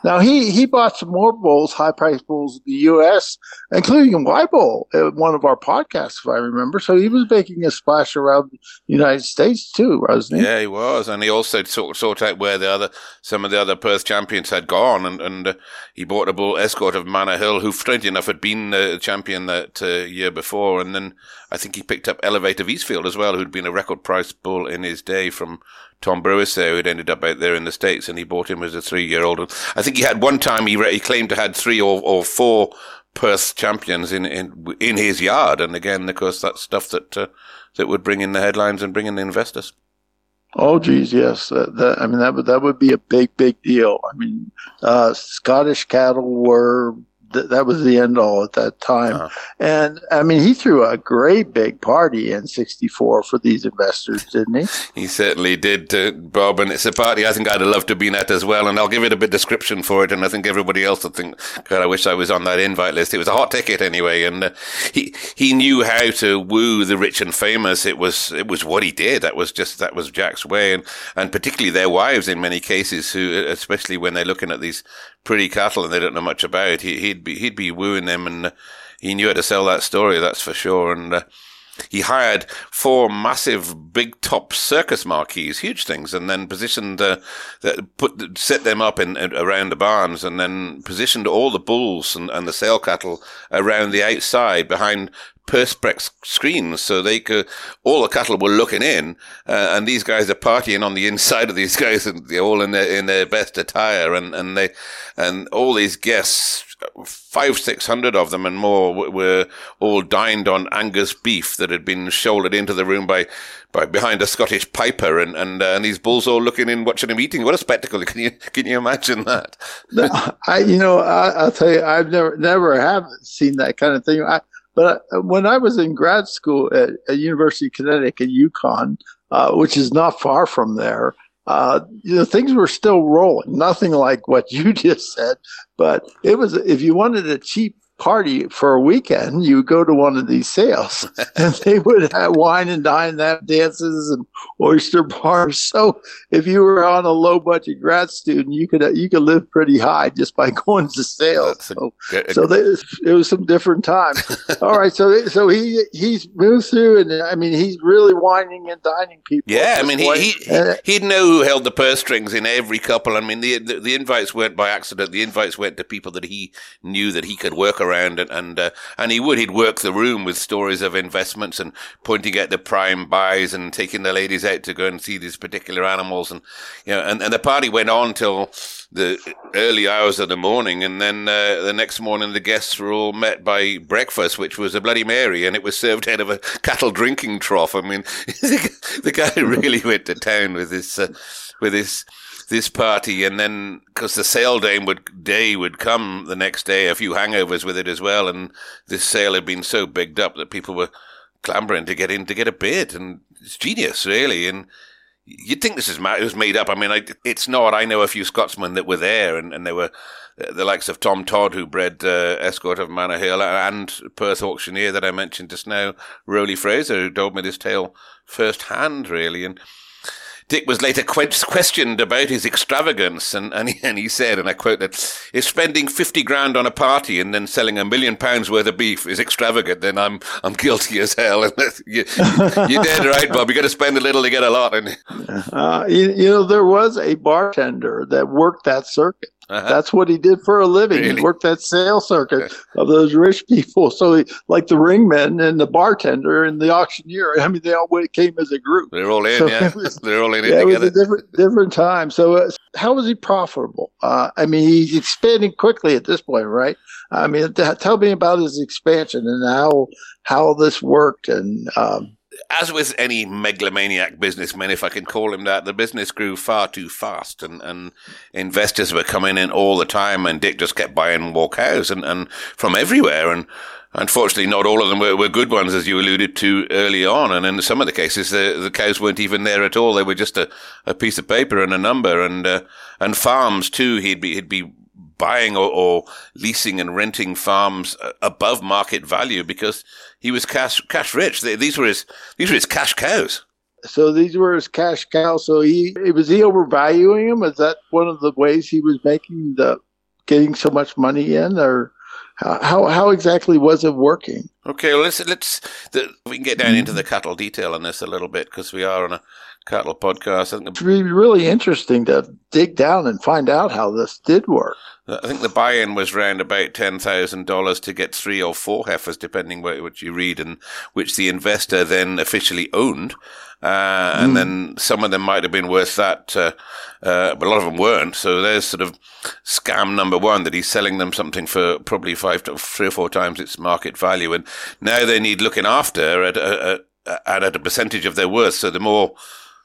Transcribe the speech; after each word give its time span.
now 0.03 0.19
he 0.19 0.51
he 0.51 0.65
bought 0.65 0.97
some 0.97 1.09
more 1.09 1.33
bulls, 1.33 1.73
high 1.73 1.91
price 1.91 2.21
bulls 2.21 2.57
in 2.57 2.63
the 2.65 2.79
U.S., 2.79 3.37
including 3.71 4.23
Y 4.23 4.45
bull 4.47 4.87
at 4.93 5.15
one 5.15 5.35
of 5.35 5.45
our 5.45 5.57
podcasts, 5.57 6.19
if 6.19 6.27
I 6.27 6.37
remember. 6.37 6.79
So 6.79 6.97
he 6.97 7.09
was 7.09 7.29
making 7.29 7.63
a 7.65 7.71
splash 7.71 8.15
around 8.15 8.51
the 8.51 8.59
United 8.87 9.23
States 9.23 9.71
too, 9.71 10.03
wasn't 10.07 10.41
he? 10.41 10.47
Yeah, 10.47 10.59
he 10.61 10.67
was, 10.67 11.07
and 11.07 11.23
he 11.23 11.29
also 11.29 11.63
sort 11.63 11.97
sort 11.97 12.21
out 12.21 12.37
where 12.37 12.57
the 12.57 12.69
other 12.69 12.89
some 13.21 13.45
of 13.45 13.51
the 13.51 13.59
other 13.59 13.75
Perth 13.75 14.05
champions 14.05 14.49
had 14.49 14.67
gone, 14.67 15.05
and 15.05 15.21
and 15.21 15.47
uh, 15.47 15.53
he 15.93 16.03
bought 16.03 16.29
a 16.29 16.33
bull 16.33 16.57
escort 16.57 16.95
of 16.95 17.07
Manor 17.07 17.37
Hill, 17.37 17.59
who 17.59 17.71
strangely 17.71 18.09
enough 18.09 18.27
had 18.27 18.41
been 18.41 18.71
the 18.71 18.97
champion 19.01 19.45
that 19.47 19.81
uh, 19.81 20.05
year 20.05 20.31
before, 20.31 20.81
and 20.81 20.95
then 20.95 21.15
I 21.51 21.57
think 21.57 21.75
he 21.75 21.83
picked 21.83 22.07
up 22.07 22.19
Elevate 22.23 22.59
of 22.59 22.69
Eastfield 22.69 23.05
as 23.05 23.15
well, 23.15 23.35
who'd 23.35 23.51
been 23.51 23.67
a 23.67 23.71
record 23.71 24.03
price 24.03 24.31
bull 24.31 24.67
in 24.67 24.83
his 24.83 25.01
day 25.01 25.29
from 25.29 25.59
Tom 26.03 26.21
Brewis 26.21 26.53
there, 26.53 26.75
who'd 26.75 26.85
ended 26.85 27.09
up 27.09 27.23
out 27.23 27.39
there 27.39 27.55
in 27.55 27.63
the 27.63 27.71
States, 27.71 28.09
and 28.09 28.17
he 28.17 28.23
bought 28.23 28.49
him 28.49 28.61
as 28.61 28.75
a 28.75 28.81
three 28.81 29.05
year 29.05 29.23
old. 29.23 29.39
I 29.75 29.81
think 29.81 29.97
he 29.97 30.03
had 30.03 30.21
one 30.21 30.37
time 30.37 30.67
he, 30.67 30.75
re- 30.75 30.93
he 30.93 30.99
claimed 30.99 31.29
to 31.29 31.35
had 31.35 31.55
three 31.55 31.79
or, 31.81 32.01
or 32.03 32.23
four 32.23 32.69
Perth 33.13 33.55
champions 33.55 34.11
in, 34.11 34.25
in 34.25 34.75
in 34.79 34.97
his 34.97 35.21
yard, 35.21 35.61
and 35.61 35.75
again, 35.75 36.09
of 36.09 36.15
course, 36.15 36.41
that's 36.41 36.61
stuff 36.61 36.89
that 36.89 37.15
uh, 37.15 37.27
that 37.75 37.87
would 37.87 38.03
bring 38.03 38.21
in 38.21 38.33
the 38.33 38.41
headlines 38.41 38.81
and 38.81 38.93
bring 38.93 39.05
in 39.05 39.15
the 39.15 39.21
investors. 39.21 39.73
Oh, 40.55 40.77
geez, 40.77 41.11
yes. 41.13 41.49
That, 41.49 41.75
that, 41.77 42.01
I 42.01 42.07
mean, 42.07 42.19
that 42.19 42.35
would 42.35 42.45
that 42.47 42.61
would 42.61 42.79
be 42.79 42.91
a 42.91 42.97
big, 42.97 43.35
big 43.37 43.61
deal. 43.61 43.99
I 44.11 44.17
mean, 44.17 44.51
uh, 44.81 45.13
Scottish 45.13 45.85
cattle 45.85 46.43
were 46.43 46.95
th- 47.33 47.49
that 47.49 47.65
was 47.65 47.83
the 47.83 47.97
end 47.97 48.17
all 48.17 48.43
at 48.43 48.53
that 48.53 48.79
time. 48.79 49.15
Uh-huh. 49.15 49.29
And 49.59 49.99
I 50.11 50.23
mean, 50.23 50.41
he 50.41 50.53
threw 50.53 50.85
a 50.85 50.97
great 50.97 51.53
big 51.53 51.81
party 51.81 52.31
in 52.31 52.47
'64 52.47 53.23
for 53.23 53.39
these 53.39 53.65
investors, 53.65 54.25
didn't 54.25 54.55
he? 54.55 55.01
he 55.01 55.07
certainly 55.07 55.55
did, 55.55 55.93
uh, 55.93 56.11
Bob. 56.11 56.59
And 56.59 56.71
it's 56.71 56.85
a 56.85 56.91
party 56.91 57.25
I 57.25 57.31
think 57.31 57.49
I'd 57.49 57.61
have 57.61 57.69
loved 57.69 57.87
to 57.87 57.91
have 57.91 57.99
been 57.99 58.15
at 58.15 58.31
as 58.31 58.45
well. 58.45 58.67
And 58.67 58.77
I'll 58.79 58.87
give 58.87 59.03
it 59.03 59.13
a 59.13 59.17
bit 59.17 59.31
description 59.31 59.83
for 59.83 60.03
it. 60.03 60.11
And 60.11 60.23
I 60.23 60.29
think 60.29 60.47
everybody 60.47 60.83
else 60.83 61.03
would 61.03 61.15
think, 61.15 61.39
God, 61.65 61.81
I 61.81 61.85
wish 61.85 62.07
I 62.07 62.13
was 62.13 62.31
on 62.31 62.43
that 62.45 62.59
invite 62.59 62.93
list. 62.93 63.13
It 63.13 63.17
was 63.17 63.27
a 63.27 63.33
hot 63.33 63.51
ticket 63.51 63.81
anyway. 63.81 64.23
And 64.23 64.43
uh, 64.43 64.49
he 64.93 65.13
he 65.35 65.53
knew 65.53 65.83
how 65.83 66.11
to 66.11 66.39
woo 66.39 66.85
the 66.85 66.97
rich 66.97 67.21
and 67.21 67.33
famous. 67.33 67.85
It 67.85 67.97
was 67.97 68.31
it 68.31 68.47
was 68.47 68.63
what 68.63 68.83
he 68.83 68.91
did. 68.91 69.21
That 69.21 69.35
was 69.35 69.51
just 69.51 69.79
that 69.79 69.95
was 69.95 70.11
Jack's 70.11 70.45
way. 70.45 70.73
And 70.73 70.83
and 71.15 71.31
particularly 71.31 71.71
their 71.71 71.89
wives 71.89 72.27
in 72.27 72.41
many 72.41 72.59
cases, 72.59 73.11
who 73.11 73.45
especially 73.47 73.97
when 73.97 74.13
they're 74.13 74.25
looking 74.25 74.51
at 74.51 74.61
these 74.61 74.83
pretty 75.23 75.49
cattle 75.49 75.85
and 75.85 75.93
they 75.93 75.99
don't 75.99 76.13
know 76.13 76.21
much 76.21 76.43
about. 76.43 76.81
He, 76.81 76.99
he'd 76.99 77.23
be 77.23 77.35
he'd 77.35 77.55
be 77.55 77.71
wooing 77.71 78.05
them, 78.05 78.27
and 78.27 78.51
he 78.99 79.13
knew 79.13 79.27
how 79.27 79.33
to 79.33 79.43
sell 79.43 79.65
that 79.65 79.83
story. 79.83 80.19
That's 80.19 80.41
for 80.41 80.53
sure. 80.53 80.93
And 80.93 81.13
uh, 81.13 81.23
he 81.89 82.01
hired 82.01 82.45
four 82.71 83.09
massive 83.09 83.93
big 83.93 84.19
top 84.21 84.53
circus 84.53 85.05
marquees, 85.05 85.59
huge 85.59 85.85
things, 85.85 86.13
and 86.13 86.29
then 86.29 86.47
positioned 86.47 87.01
uh, 87.01 87.17
put 87.97 88.37
set 88.37 88.63
them 88.63 88.81
up 88.81 88.99
in, 88.99 89.17
in, 89.17 89.33
around 89.35 89.69
the 89.69 89.75
barns, 89.75 90.23
and 90.23 90.39
then 90.39 90.83
positioned 90.83 91.27
all 91.27 91.49
the 91.49 91.59
bulls 91.59 92.15
and, 92.15 92.29
and 92.29 92.47
the 92.47 92.53
sale 92.53 92.79
cattle 92.79 93.21
around 93.51 93.91
the 93.91 94.03
outside 94.03 94.67
behind 94.67 95.09
perspex 95.47 96.09
screens 96.23 96.79
so 96.79 97.01
they 97.01 97.19
could 97.19 97.45
all 97.83 98.01
the 98.01 98.07
cattle 98.07 98.37
were 98.37 98.47
looking 98.49 98.81
in 98.81 99.17
uh, 99.45 99.73
and 99.75 99.85
these 99.85 100.01
guys 100.01 100.29
are 100.29 100.35
partying 100.35 100.85
on 100.85 100.93
the 100.93 101.05
inside 101.05 101.49
of 101.49 101.55
these 101.55 101.75
guys 101.75 102.07
and 102.07 102.29
they're 102.29 102.39
all 102.39 102.61
in 102.61 102.71
their 102.71 102.87
in 102.87 103.07
their 103.07 103.25
best 103.25 103.57
attire 103.57 104.13
and 104.13 104.33
and 104.33 104.55
they 104.55 104.69
and 105.17 105.49
all 105.49 105.73
these 105.73 105.97
guests 105.97 106.72
five, 107.05 107.57
six 107.57 107.87
hundred 107.87 108.15
of 108.15 108.31
them 108.31 108.45
and 108.45 108.57
more 108.57 108.93
were 109.11 109.47
all 109.79 110.01
dined 110.01 110.47
on 110.47 110.67
Angus 110.71 111.13
beef 111.13 111.57
that 111.57 111.69
had 111.69 111.85
been 111.85 112.09
shouldered 112.09 112.53
into 112.53 112.73
the 112.73 112.85
room 112.85 113.07
by, 113.07 113.27
by 113.71 113.85
behind 113.85 114.21
a 114.21 114.27
Scottish 114.27 114.71
piper 114.73 115.19
and, 115.19 115.35
and, 115.35 115.61
uh, 115.61 115.73
and 115.75 115.85
these 115.85 115.99
bulls 115.99 116.27
all 116.27 116.41
looking 116.41 116.69
in, 116.69 116.85
watching 116.85 117.09
him 117.09 117.19
eating. 117.19 117.43
What 117.43 117.53
a 117.53 117.57
spectacle. 117.57 118.03
Can 118.05 118.21
you, 118.21 118.31
can 118.31 118.65
you 118.65 118.77
imagine 118.77 119.23
that? 119.23 119.57
I, 120.47 120.59
you 120.59 120.77
know, 120.77 120.99
I, 120.99 121.45
will 121.45 121.51
tell 121.51 121.71
you, 121.71 121.83
I've 121.83 122.09
never, 122.09 122.37
never 122.37 122.79
have 122.79 123.05
seen 123.21 123.57
that 123.57 123.77
kind 123.77 123.95
of 123.95 124.05
thing. 124.05 124.21
I, 124.21 124.41
but 124.75 125.03
when 125.11 125.45
I 125.45 125.57
was 125.57 125.77
in 125.77 125.95
grad 125.95 126.27
school 126.27 126.73
at, 126.73 126.91
at 127.07 127.17
University 127.19 127.67
of 127.67 127.73
Connecticut, 127.73 128.29
UConn, 128.29 128.97
uh, 129.31 129.53
which 129.53 129.77
is 129.77 129.93
not 129.93 130.19
far 130.19 130.45
from 130.45 130.75
there, 130.75 131.15
uh, 131.45 131.81
you 132.03 132.15
know, 132.15 132.25
things 132.25 132.53
were 132.53 132.67
still 132.67 133.03
rolling. 133.03 133.57
Nothing 133.57 133.91
like 133.91 134.27
what 134.27 134.51
you 134.51 134.73
just 134.73 135.13
said, 135.13 135.37
but 135.77 136.05
it 136.23 136.37
was 136.37 136.53
if 136.55 136.81
you 136.81 136.95
wanted 136.95 137.29
a 137.29 137.37
cheap 137.37 137.77
party 137.99 138.47
for 138.49 138.73
a 138.73 138.81
weekend, 138.81 139.45
you 139.45 139.63
go 139.63 139.83
to 139.83 139.93
one 139.93 140.17
of 140.17 140.27
these 140.27 140.47
sales 140.49 141.07
and 141.35 141.53
they 141.65 141.79
would 141.79 142.11
have 142.11 142.35
wine 142.35 142.67
and 142.67 142.83
dine, 142.83 143.19
have 143.19 143.45
dances 143.45 144.09
and 144.09 144.25
oyster 144.61 145.03
bars. 145.03 145.59
So 145.59 146.01
if 146.31 146.47
you 146.47 146.61
were 146.61 146.85
on 146.85 147.05
a 147.05 147.11
low 147.11 147.39
budget 147.39 147.79
grad 147.79 148.09
student, 148.09 148.53
you 148.53 148.67
could 148.67 148.83
uh, 148.83 148.91
you 148.91 149.09
could 149.09 149.21
live 149.21 149.49
pretty 149.51 149.77
high 149.77 150.09
just 150.09 150.35
by 150.35 150.51
going 150.65 150.89
to 150.89 151.03
sales. 151.03 151.63
So, 151.63 151.93
so 152.31 152.47
they, 152.47 152.59
it 153.09 153.13
was 153.13 153.29
some 153.29 153.45
different 153.45 153.83
times. 153.83 154.37
All 154.61 154.79
right, 154.79 154.93
so 154.93 155.25
so 155.27 155.47
he 155.47 155.83
he's 155.91 156.27
moved 156.35 156.67
through, 156.67 156.99
and 156.99 157.23
I 157.23 157.35
mean 157.35 157.53
he's 157.53 157.77
really 157.81 158.13
wining 158.13 158.69
and 158.69 158.81
dining 158.81 159.21
people. 159.25 159.51
Yeah, 159.53 159.77
I 159.79 159.83
mean 159.83 159.99
he, 159.99 160.31
he 160.31 160.73
he'd 160.83 161.03
know 161.03 161.27
who 161.27 161.41
held 161.41 161.63
the 161.63 161.71
purse 161.71 161.99
strings 161.99 162.33
in 162.33 162.45
every 162.45 162.79
couple. 162.79 163.15
I 163.15 163.21
mean 163.21 163.41
the, 163.41 163.59
the 163.59 163.79
the 163.79 163.95
invites 163.95 164.33
weren't 164.33 164.55
by 164.55 164.69
accident. 164.69 165.11
The 165.11 165.21
invites 165.21 165.57
went 165.57 165.77
to 165.77 165.83
people 165.83 166.11
that 166.13 166.25
he 166.25 166.53
knew 166.81 167.11
that 167.11 167.25
he 167.25 167.35
could 167.35 167.53
work 167.53 167.79
around, 167.83 168.19
and 168.19 168.31
and 168.31 168.59
uh, 168.59 168.69
and 168.97 169.11
he 169.11 169.19
would 169.19 169.37
he'd 169.37 169.51
work 169.51 169.81
the 169.81 169.93
room 169.93 170.25
with 170.25 170.37
stories 170.37 170.81
of 170.81 170.95
investments 170.95 171.59
and 171.59 171.73
pointing 172.03 172.35
at 172.37 172.49
the 172.49 172.57
prime 172.57 173.07
buys 173.07 173.53
and 173.53 173.73
taking 173.73 174.03
the 174.03 174.13
ladies 174.13 174.45
out 174.45 174.63
to 174.63 174.73
go 174.73 174.87
and 174.87 175.01
see 175.01 175.17
these 175.17 175.37
particular 175.37 175.83
animals, 175.83 176.31
and 176.31 176.41
you 176.85 176.93
know, 176.93 177.01
and, 177.01 177.21
and 177.21 177.33
the 177.33 177.39
party 177.39 177.69
went 177.69 177.89
on 177.89 178.13
till 178.13 178.49
the 178.91 179.17
early 179.55 179.87
hours 179.87 180.19
of 180.19 180.29
the 180.29 180.37
morning, 180.37 180.83
and 180.83 181.01
then 181.01 181.27
uh, 181.27 181.61
the 181.61 181.73
next 181.73 181.99
morning 181.99 182.33
the 182.33 182.39
guests 182.39 182.79
were 182.79 182.91
all 182.91 183.13
met 183.13 183.43
by 183.43 183.77
breakfast, 183.79 184.37
which 184.37 184.57
was 184.57 184.75
a 184.75 184.81
Bloody 184.81 185.03
Mary, 185.03 185.45
and 185.45 185.55
it 185.55 185.63
was 185.63 185.77
served 185.77 186.07
out 186.07 186.21
of 186.21 186.29
a 186.29 186.37
cattle 186.61 186.91
drinking 186.91 187.39
trough. 187.39 187.75
I 187.75 187.81
mean, 187.81 188.01
the 188.27 189.11
guy 189.13 189.41
really 189.41 189.81
went 189.81 190.05
to 190.05 190.15
town 190.15 190.53
with 190.53 190.69
this 190.69 190.99
uh, 190.99 191.13
with 191.59 191.73
this 191.73 192.05
this 192.49 192.69
party, 192.69 193.23
and 193.23 193.39
then 193.39 193.81
because 193.87 194.15
the 194.15 194.23
sale 194.23 194.59
day 194.59 194.79
would 194.79 195.23
day 195.23 195.55
would 195.55 195.79
come 195.79 196.25
the 196.27 196.35
next 196.35 196.65
day, 196.65 196.87
a 196.87 196.95
few 196.95 197.11
hangovers 197.11 197.63
with 197.63 197.77
it 197.77 197.87
as 197.87 198.01
well, 198.01 198.27
and 198.27 198.51
this 198.87 199.03
sale 199.03 199.33
had 199.33 199.45
been 199.45 199.63
so 199.63 199.85
bigged 199.85 200.19
up 200.19 200.35
that 200.35 200.51
people 200.51 200.75
were 200.75 200.89
clambering 201.41 201.85
to 201.85 201.95
get 201.95 202.11
in 202.11 202.25
to 202.25 202.33
get 202.33 202.47
a 202.47 202.51
bid, 202.51 202.93
and 202.93 203.21
it's 203.41 203.57
genius, 203.57 204.05
really, 204.05 204.47
and. 204.47 204.67
You'd 205.25 205.61
think 205.61 205.77
this 205.77 205.87
is 205.87 205.99
it 205.99 206.21
was 206.21 206.35
made 206.35 206.57
up. 206.57 206.69
I 206.69 206.75
mean, 206.75 206.91
I, 206.91 207.01
it's 207.23 207.47
not. 207.47 207.73
I 207.73 207.85
know 207.85 208.01
a 208.01 208.09
few 208.09 208.25
Scotsmen 208.25 208.73
that 208.73 208.85
were 208.85 208.97
there, 208.97 209.37
and, 209.37 209.53
and 209.53 209.65
they 209.65 209.71
were 209.71 209.89
uh, 210.39 210.51
the 210.51 210.65
likes 210.65 210.89
of 210.89 210.99
Tom 210.99 211.23
Todd, 211.25 211.53
who 211.53 211.65
bred 211.65 212.03
uh, 212.03 212.37
Escort 212.39 212.79
of 212.79 212.89
Manor 212.89 213.19
Hill, 213.19 213.41
and 213.41 213.93
Perth 214.15 214.41
auctioneer 214.41 214.91
that 214.91 215.05
I 215.05 215.11
mentioned 215.11 215.51
just 215.51 215.67
now, 215.67 215.93
Rowley 216.25 216.55
Fraser, 216.55 216.95
who 216.95 217.11
told 217.11 217.35
me 217.35 217.41
this 217.41 217.57
tale 217.57 217.95
first 218.25 218.63
hand, 218.63 219.09
really. 219.09 219.45
And 219.45 219.59
Dick 220.47 220.65
was 220.67 220.81
later 220.81 221.03
questioned 221.03 222.01
about 222.01 222.29
his 222.29 222.45
extravagance, 222.45 223.33
and, 223.33 223.53
and, 223.53 223.69
he, 223.69 223.79
and 223.83 223.97
he 223.97 224.07
said, 224.07 224.39
and 224.39 224.49
I 224.49 224.53
quote 224.53 224.79
that, 224.79 224.93
if 225.33 225.43
spending 225.43 225.87
50 225.87 226.23
grand 226.23 226.57
on 226.57 226.65
a 226.65 226.71
party 226.71 227.19
and 227.19 227.33
then 227.33 227.47
selling 227.47 227.77
a 227.77 227.85
million 227.85 228.15
pounds 228.17 228.49
worth 228.49 228.67
of 228.67 228.77
beef 228.77 229.07
is 229.07 229.19
extravagant, 229.19 229.81
then 229.81 229.97
I'm 229.97 230.19
I'm 230.43 230.53
guilty 230.53 230.99
as 230.99 231.13
hell. 231.13 231.43
you, 231.85 232.01
are 232.01 232.67
dead 232.67 233.05
right, 233.05 233.29
Bob. 233.31 233.49
You 233.49 233.55
got 233.55 233.61
to 233.61 233.69
spend 233.69 233.97
a 233.97 234.01
little 234.01 234.23
to 234.23 234.29
get 234.29 234.43
a 234.43 234.49
lot. 234.49 234.73
And 234.73 234.97
uh, 235.53 235.85
you, 235.87 236.11
you 236.11 236.29
know, 236.29 236.43
there 236.43 236.65
was 236.65 236.97
a 236.97 237.15
bartender 237.15 238.05
that 238.09 238.29
worked 238.29 238.65
that 238.65 238.87
circuit. 238.87 239.29
Uh-huh. 239.49 239.67
That's 239.67 239.91
what 239.91 240.07
he 240.07 240.17
did 240.17 240.41
for 240.41 240.59
a 240.59 240.67
living. 240.67 240.99
Really? 240.99 241.15
He 241.15 241.21
worked 241.21 241.43
that 241.43 241.61
sales 241.61 242.07
circuit 242.07 242.53
of 242.75 242.87
those 242.87 243.13
rich 243.13 243.45
people. 243.47 243.91
So, 243.91 244.15
he, 244.15 244.25
like 244.47 244.67
the 244.67 244.75
ringman 244.75 245.43
and 245.43 245.59
the 245.59 245.67
bartender 245.67 246.43
and 246.43 246.61
the 246.61 246.73
auctioneer, 246.73 247.39
I 247.39 247.47
mean, 247.47 247.61
they 247.63 247.73
all 247.73 247.87
came 248.13 248.35
as 248.39 248.51
a 248.51 248.59
group. 248.59 248.89
They're 248.91 249.09
all 249.09 249.25
in, 249.25 249.37
so 249.37 249.47
yeah. 249.47 249.73
Was, 249.75 249.97
They're 249.97 250.23
all 250.23 250.33
in 250.33 250.45
yeah, 250.45 250.61
it, 250.61 250.61
it 250.61 250.65
was 250.65 250.83
a 250.83 250.91
different, 250.91 251.31
different 251.33 251.73
time. 251.73 252.09
So, 252.09 252.37
uh, 252.37 252.51
how 252.75 252.93
was 252.93 253.05
he 253.05 253.15
profitable? 253.15 253.91
Uh, 254.01 254.31
I 254.37 254.45
mean, 254.45 254.67
he's 254.67 254.95
expanding 254.95 255.53
quickly 255.57 255.95
at 255.95 256.05
this 256.05 256.21
point, 256.21 256.47
right? 256.47 256.77
I 257.11 257.27
mean, 257.27 257.53
t- 257.53 257.75
tell 257.79 257.97
me 257.97 258.11
about 258.11 258.39
his 258.39 258.59
expansion 258.59 259.27
and 259.27 259.47
how 259.47 259.87
how 260.23 260.53
this 260.53 260.81
worked 260.81 261.27
and. 261.27 261.67
Um, 261.75 262.17
as 262.49 262.71
with 262.71 262.93
any 262.97 263.25
megalomaniac 263.25 264.19
businessman, 264.19 264.71
if 264.71 264.83
I 264.83 264.89
can 264.89 265.05
call 265.05 265.33
him 265.33 265.43
that, 265.43 265.65
the 265.65 265.73
business 265.73 266.11
grew 266.11 266.35
far 266.35 266.67
too 266.67 266.89
fast, 266.89 267.43
and, 267.43 267.61
and 267.61 267.91
investors 268.33 268.93
were 268.93 269.03
coming 269.03 269.37
in 269.37 269.51
all 269.51 269.77
the 269.77 269.85
time, 269.85 270.25
and 270.25 270.39
Dick 270.39 270.57
just 270.59 270.75
kept 270.75 270.95
buying 270.95 271.21
more 271.21 271.49
cows 271.49 271.91
and, 271.91 272.03
and 272.03 272.31
from 272.31 272.75
everywhere. 272.75 273.31
And 273.31 273.47
unfortunately, 273.93 274.49
not 274.49 274.65
all 274.65 274.81
of 274.81 274.89
them 274.89 274.99
were, 274.99 275.15
were 275.15 275.29
good 275.29 275.51
ones, 275.51 275.73
as 275.73 275.87
you 275.87 275.99
alluded 275.99 276.35
to 276.37 276.67
early 276.71 277.05
on. 277.05 277.31
And 277.31 277.45
in 277.45 277.61
some 277.61 277.81
of 277.81 277.87
the 277.87 277.93
cases, 277.93 278.29
the, 278.29 278.59
the 278.61 278.71
cows 278.71 278.99
weren't 278.99 279.19
even 279.19 279.43
there 279.43 279.63
at 279.63 279.77
all; 279.77 279.93
they 279.93 280.03
were 280.03 280.15
just 280.15 280.37
a, 280.37 280.49
a 280.85 280.93
piece 280.93 281.17
of 281.17 281.27
paper 281.27 281.61
and 281.61 281.73
a 281.73 281.77
number. 281.77 282.23
And 282.23 282.45
uh, 282.45 282.61
and 282.99 283.17
farms 283.17 283.69
too, 283.69 283.97
he'd 283.97 284.21
be 284.21 284.35
he'd 284.35 284.49
be 284.49 284.71
buying 285.17 285.55
or, 285.55 285.69
or, 285.69 286.03
leasing 286.35 286.79
and 286.79 286.95
renting 286.95 287.35
farms 287.35 287.95
uh, 288.01 288.11
above 288.21 288.61
market 288.61 289.05
value 289.05 289.43
because 289.43 289.83
he 290.19 290.31
was 290.31 290.45
cash 290.45 290.81
cash 290.89 291.13
rich. 291.13 291.41
These 291.41 291.77
were 291.77 291.85
his 291.85 292.05
these 292.37 292.49
were 292.49 292.55
his 292.55 292.65
cash 292.65 292.93
cows. 292.93 293.45
So 293.85 294.11
these 294.11 294.37
were 294.37 294.53
his 294.53 294.67
cash 294.67 295.05
cows. 295.05 295.45
So 295.45 295.61
he 295.61 295.95
was 296.13 296.27
he 296.27 296.43
overvaluing 296.43 297.29
them? 297.29 297.43
Is 297.43 297.57
that 297.57 297.77
one 297.91 298.07
of 298.07 298.19
the 298.21 298.31
ways 298.35 298.69
he 298.69 298.81
was 298.81 298.99
making 299.03 299.55
the 299.57 299.77
getting 300.25 300.55
so 300.55 300.69
much 300.69 300.97
money 300.97 301.35
in, 301.35 301.59
or 301.59 301.91
how 302.35 302.87
how 302.87 303.09
exactly 303.09 303.57
was 303.57 303.83
it 303.83 303.95
working? 303.95 304.49
Okay, 304.65 304.93
well, 304.93 305.03
let's 305.03 305.25
let's 305.27 305.61
the, 305.91 306.09
we 306.25 306.37
can 306.37 306.43
get 306.43 306.57
down 306.57 306.75
into 306.75 306.93
the 306.93 307.03
cattle 307.03 307.35
detail 307.35 307.75
on 307.75 307.83
this 307.83 308.01
a 308.01 308.07
little 308.07 308.27
bit 308.27 308.45
because 308.45 308.73
we 308.73 308.83
are 308.83 309.03
on 309.03 309.13
a 309.13 309.21
cattle 309.65 309.95
podcast. 309.95 310.53
I 310.53 310.57
think 310.57 310.69
it'd 310.69 310.85
be 310.85 311.03
really 311.03 311.47
interesting 311.47 312.05
to 312.05 312.33
dig 312.51 312.75
down 312.75 313.07
and 313.07 313.21
find 313.23 313.49
out 313.49 313.71
how 313.71 313.91
this 313.91 314.19
did 314.19 314.47
work. 314.47 314.77
I 315.07 315.27
think 315.27 315.41
the 315.41 315.49
buy-in 315.49 315.95
was 315.95 316.13
around 316.13 316.39
about 316.39 316.73
ten 316.73 316.97
thousand 316.99 317.45
dollars 317.45 317.79
to 317.81 317.93
get 317.93 318.15
three 318.15 318.41
or 318.41 318.55
four 318.55 318.85
heifers, 318.85 319.17
depending 319.17 319.61
what 319.61 320.01
you 320.01 320.13
read, 320.13 320.39
and 320.39 320.57
which 320.93 321.15
the 321.15 321.27
investor 321.27 321.83
then 321.83 322.19
officially 322.19 322.69
owned. 322.71 323.13
Uh, 323.61 324.17
and 324.19 324.31
mm. 324.31 324.35
then 324.35 324.77
some 324.77 325.05
of 325.05 325.11
them 325.11 325.21
might 325.21 325.43
have 325.43 325.51
been 325.51 325.69
worth 325.69 325.95
that, 325.95 326.35
uh, 326.35 326.51
uh, 327.01 327.33
but 327.35 327.47
a 327.47 327.49
lot 327.49 327.59
of 327.59 327.63
them 327.63 327.77
weren't. 327.77 328.13
So 328.13 328.41
there's 328.41 328.65
sort 328.65 328.81
of 328.81 328.99
scam 329.45 329.95
number 329.95 330.17
one 330.17 330.43
that 330.43 330.53
he's 330.53 330.67
selling 330.67 330.97
them 330.97 331.13
something 331.13 331.45
for 331.45 331.79
probably 331.79 332.13
five 332.13 332.43
to 332.43 332.57
three 332.57 332.87
or 332.87 332.91
four 332.91 333.09
times 333.09 333.39
its 333.39 333.57
market 333.57 333.97
value, 333.97 334.33
and 334.33 334.45
now 334.81 335.05
they 335.05 335.17
need 335.17 335.39
looking 335.39 335.65
after 335.65 336.23
at 336.23 336.35
a, 336.35 336.81
at, 337.05 337.43
at 337.43 337.55
a 337.55 337.59
percentage 337.59 338.05
of 338.05 338.15
their 338.15 338.27
worth. 338.27 338.55
So 338.55 338.69
the 338.69 338.81
more 338.81 339.15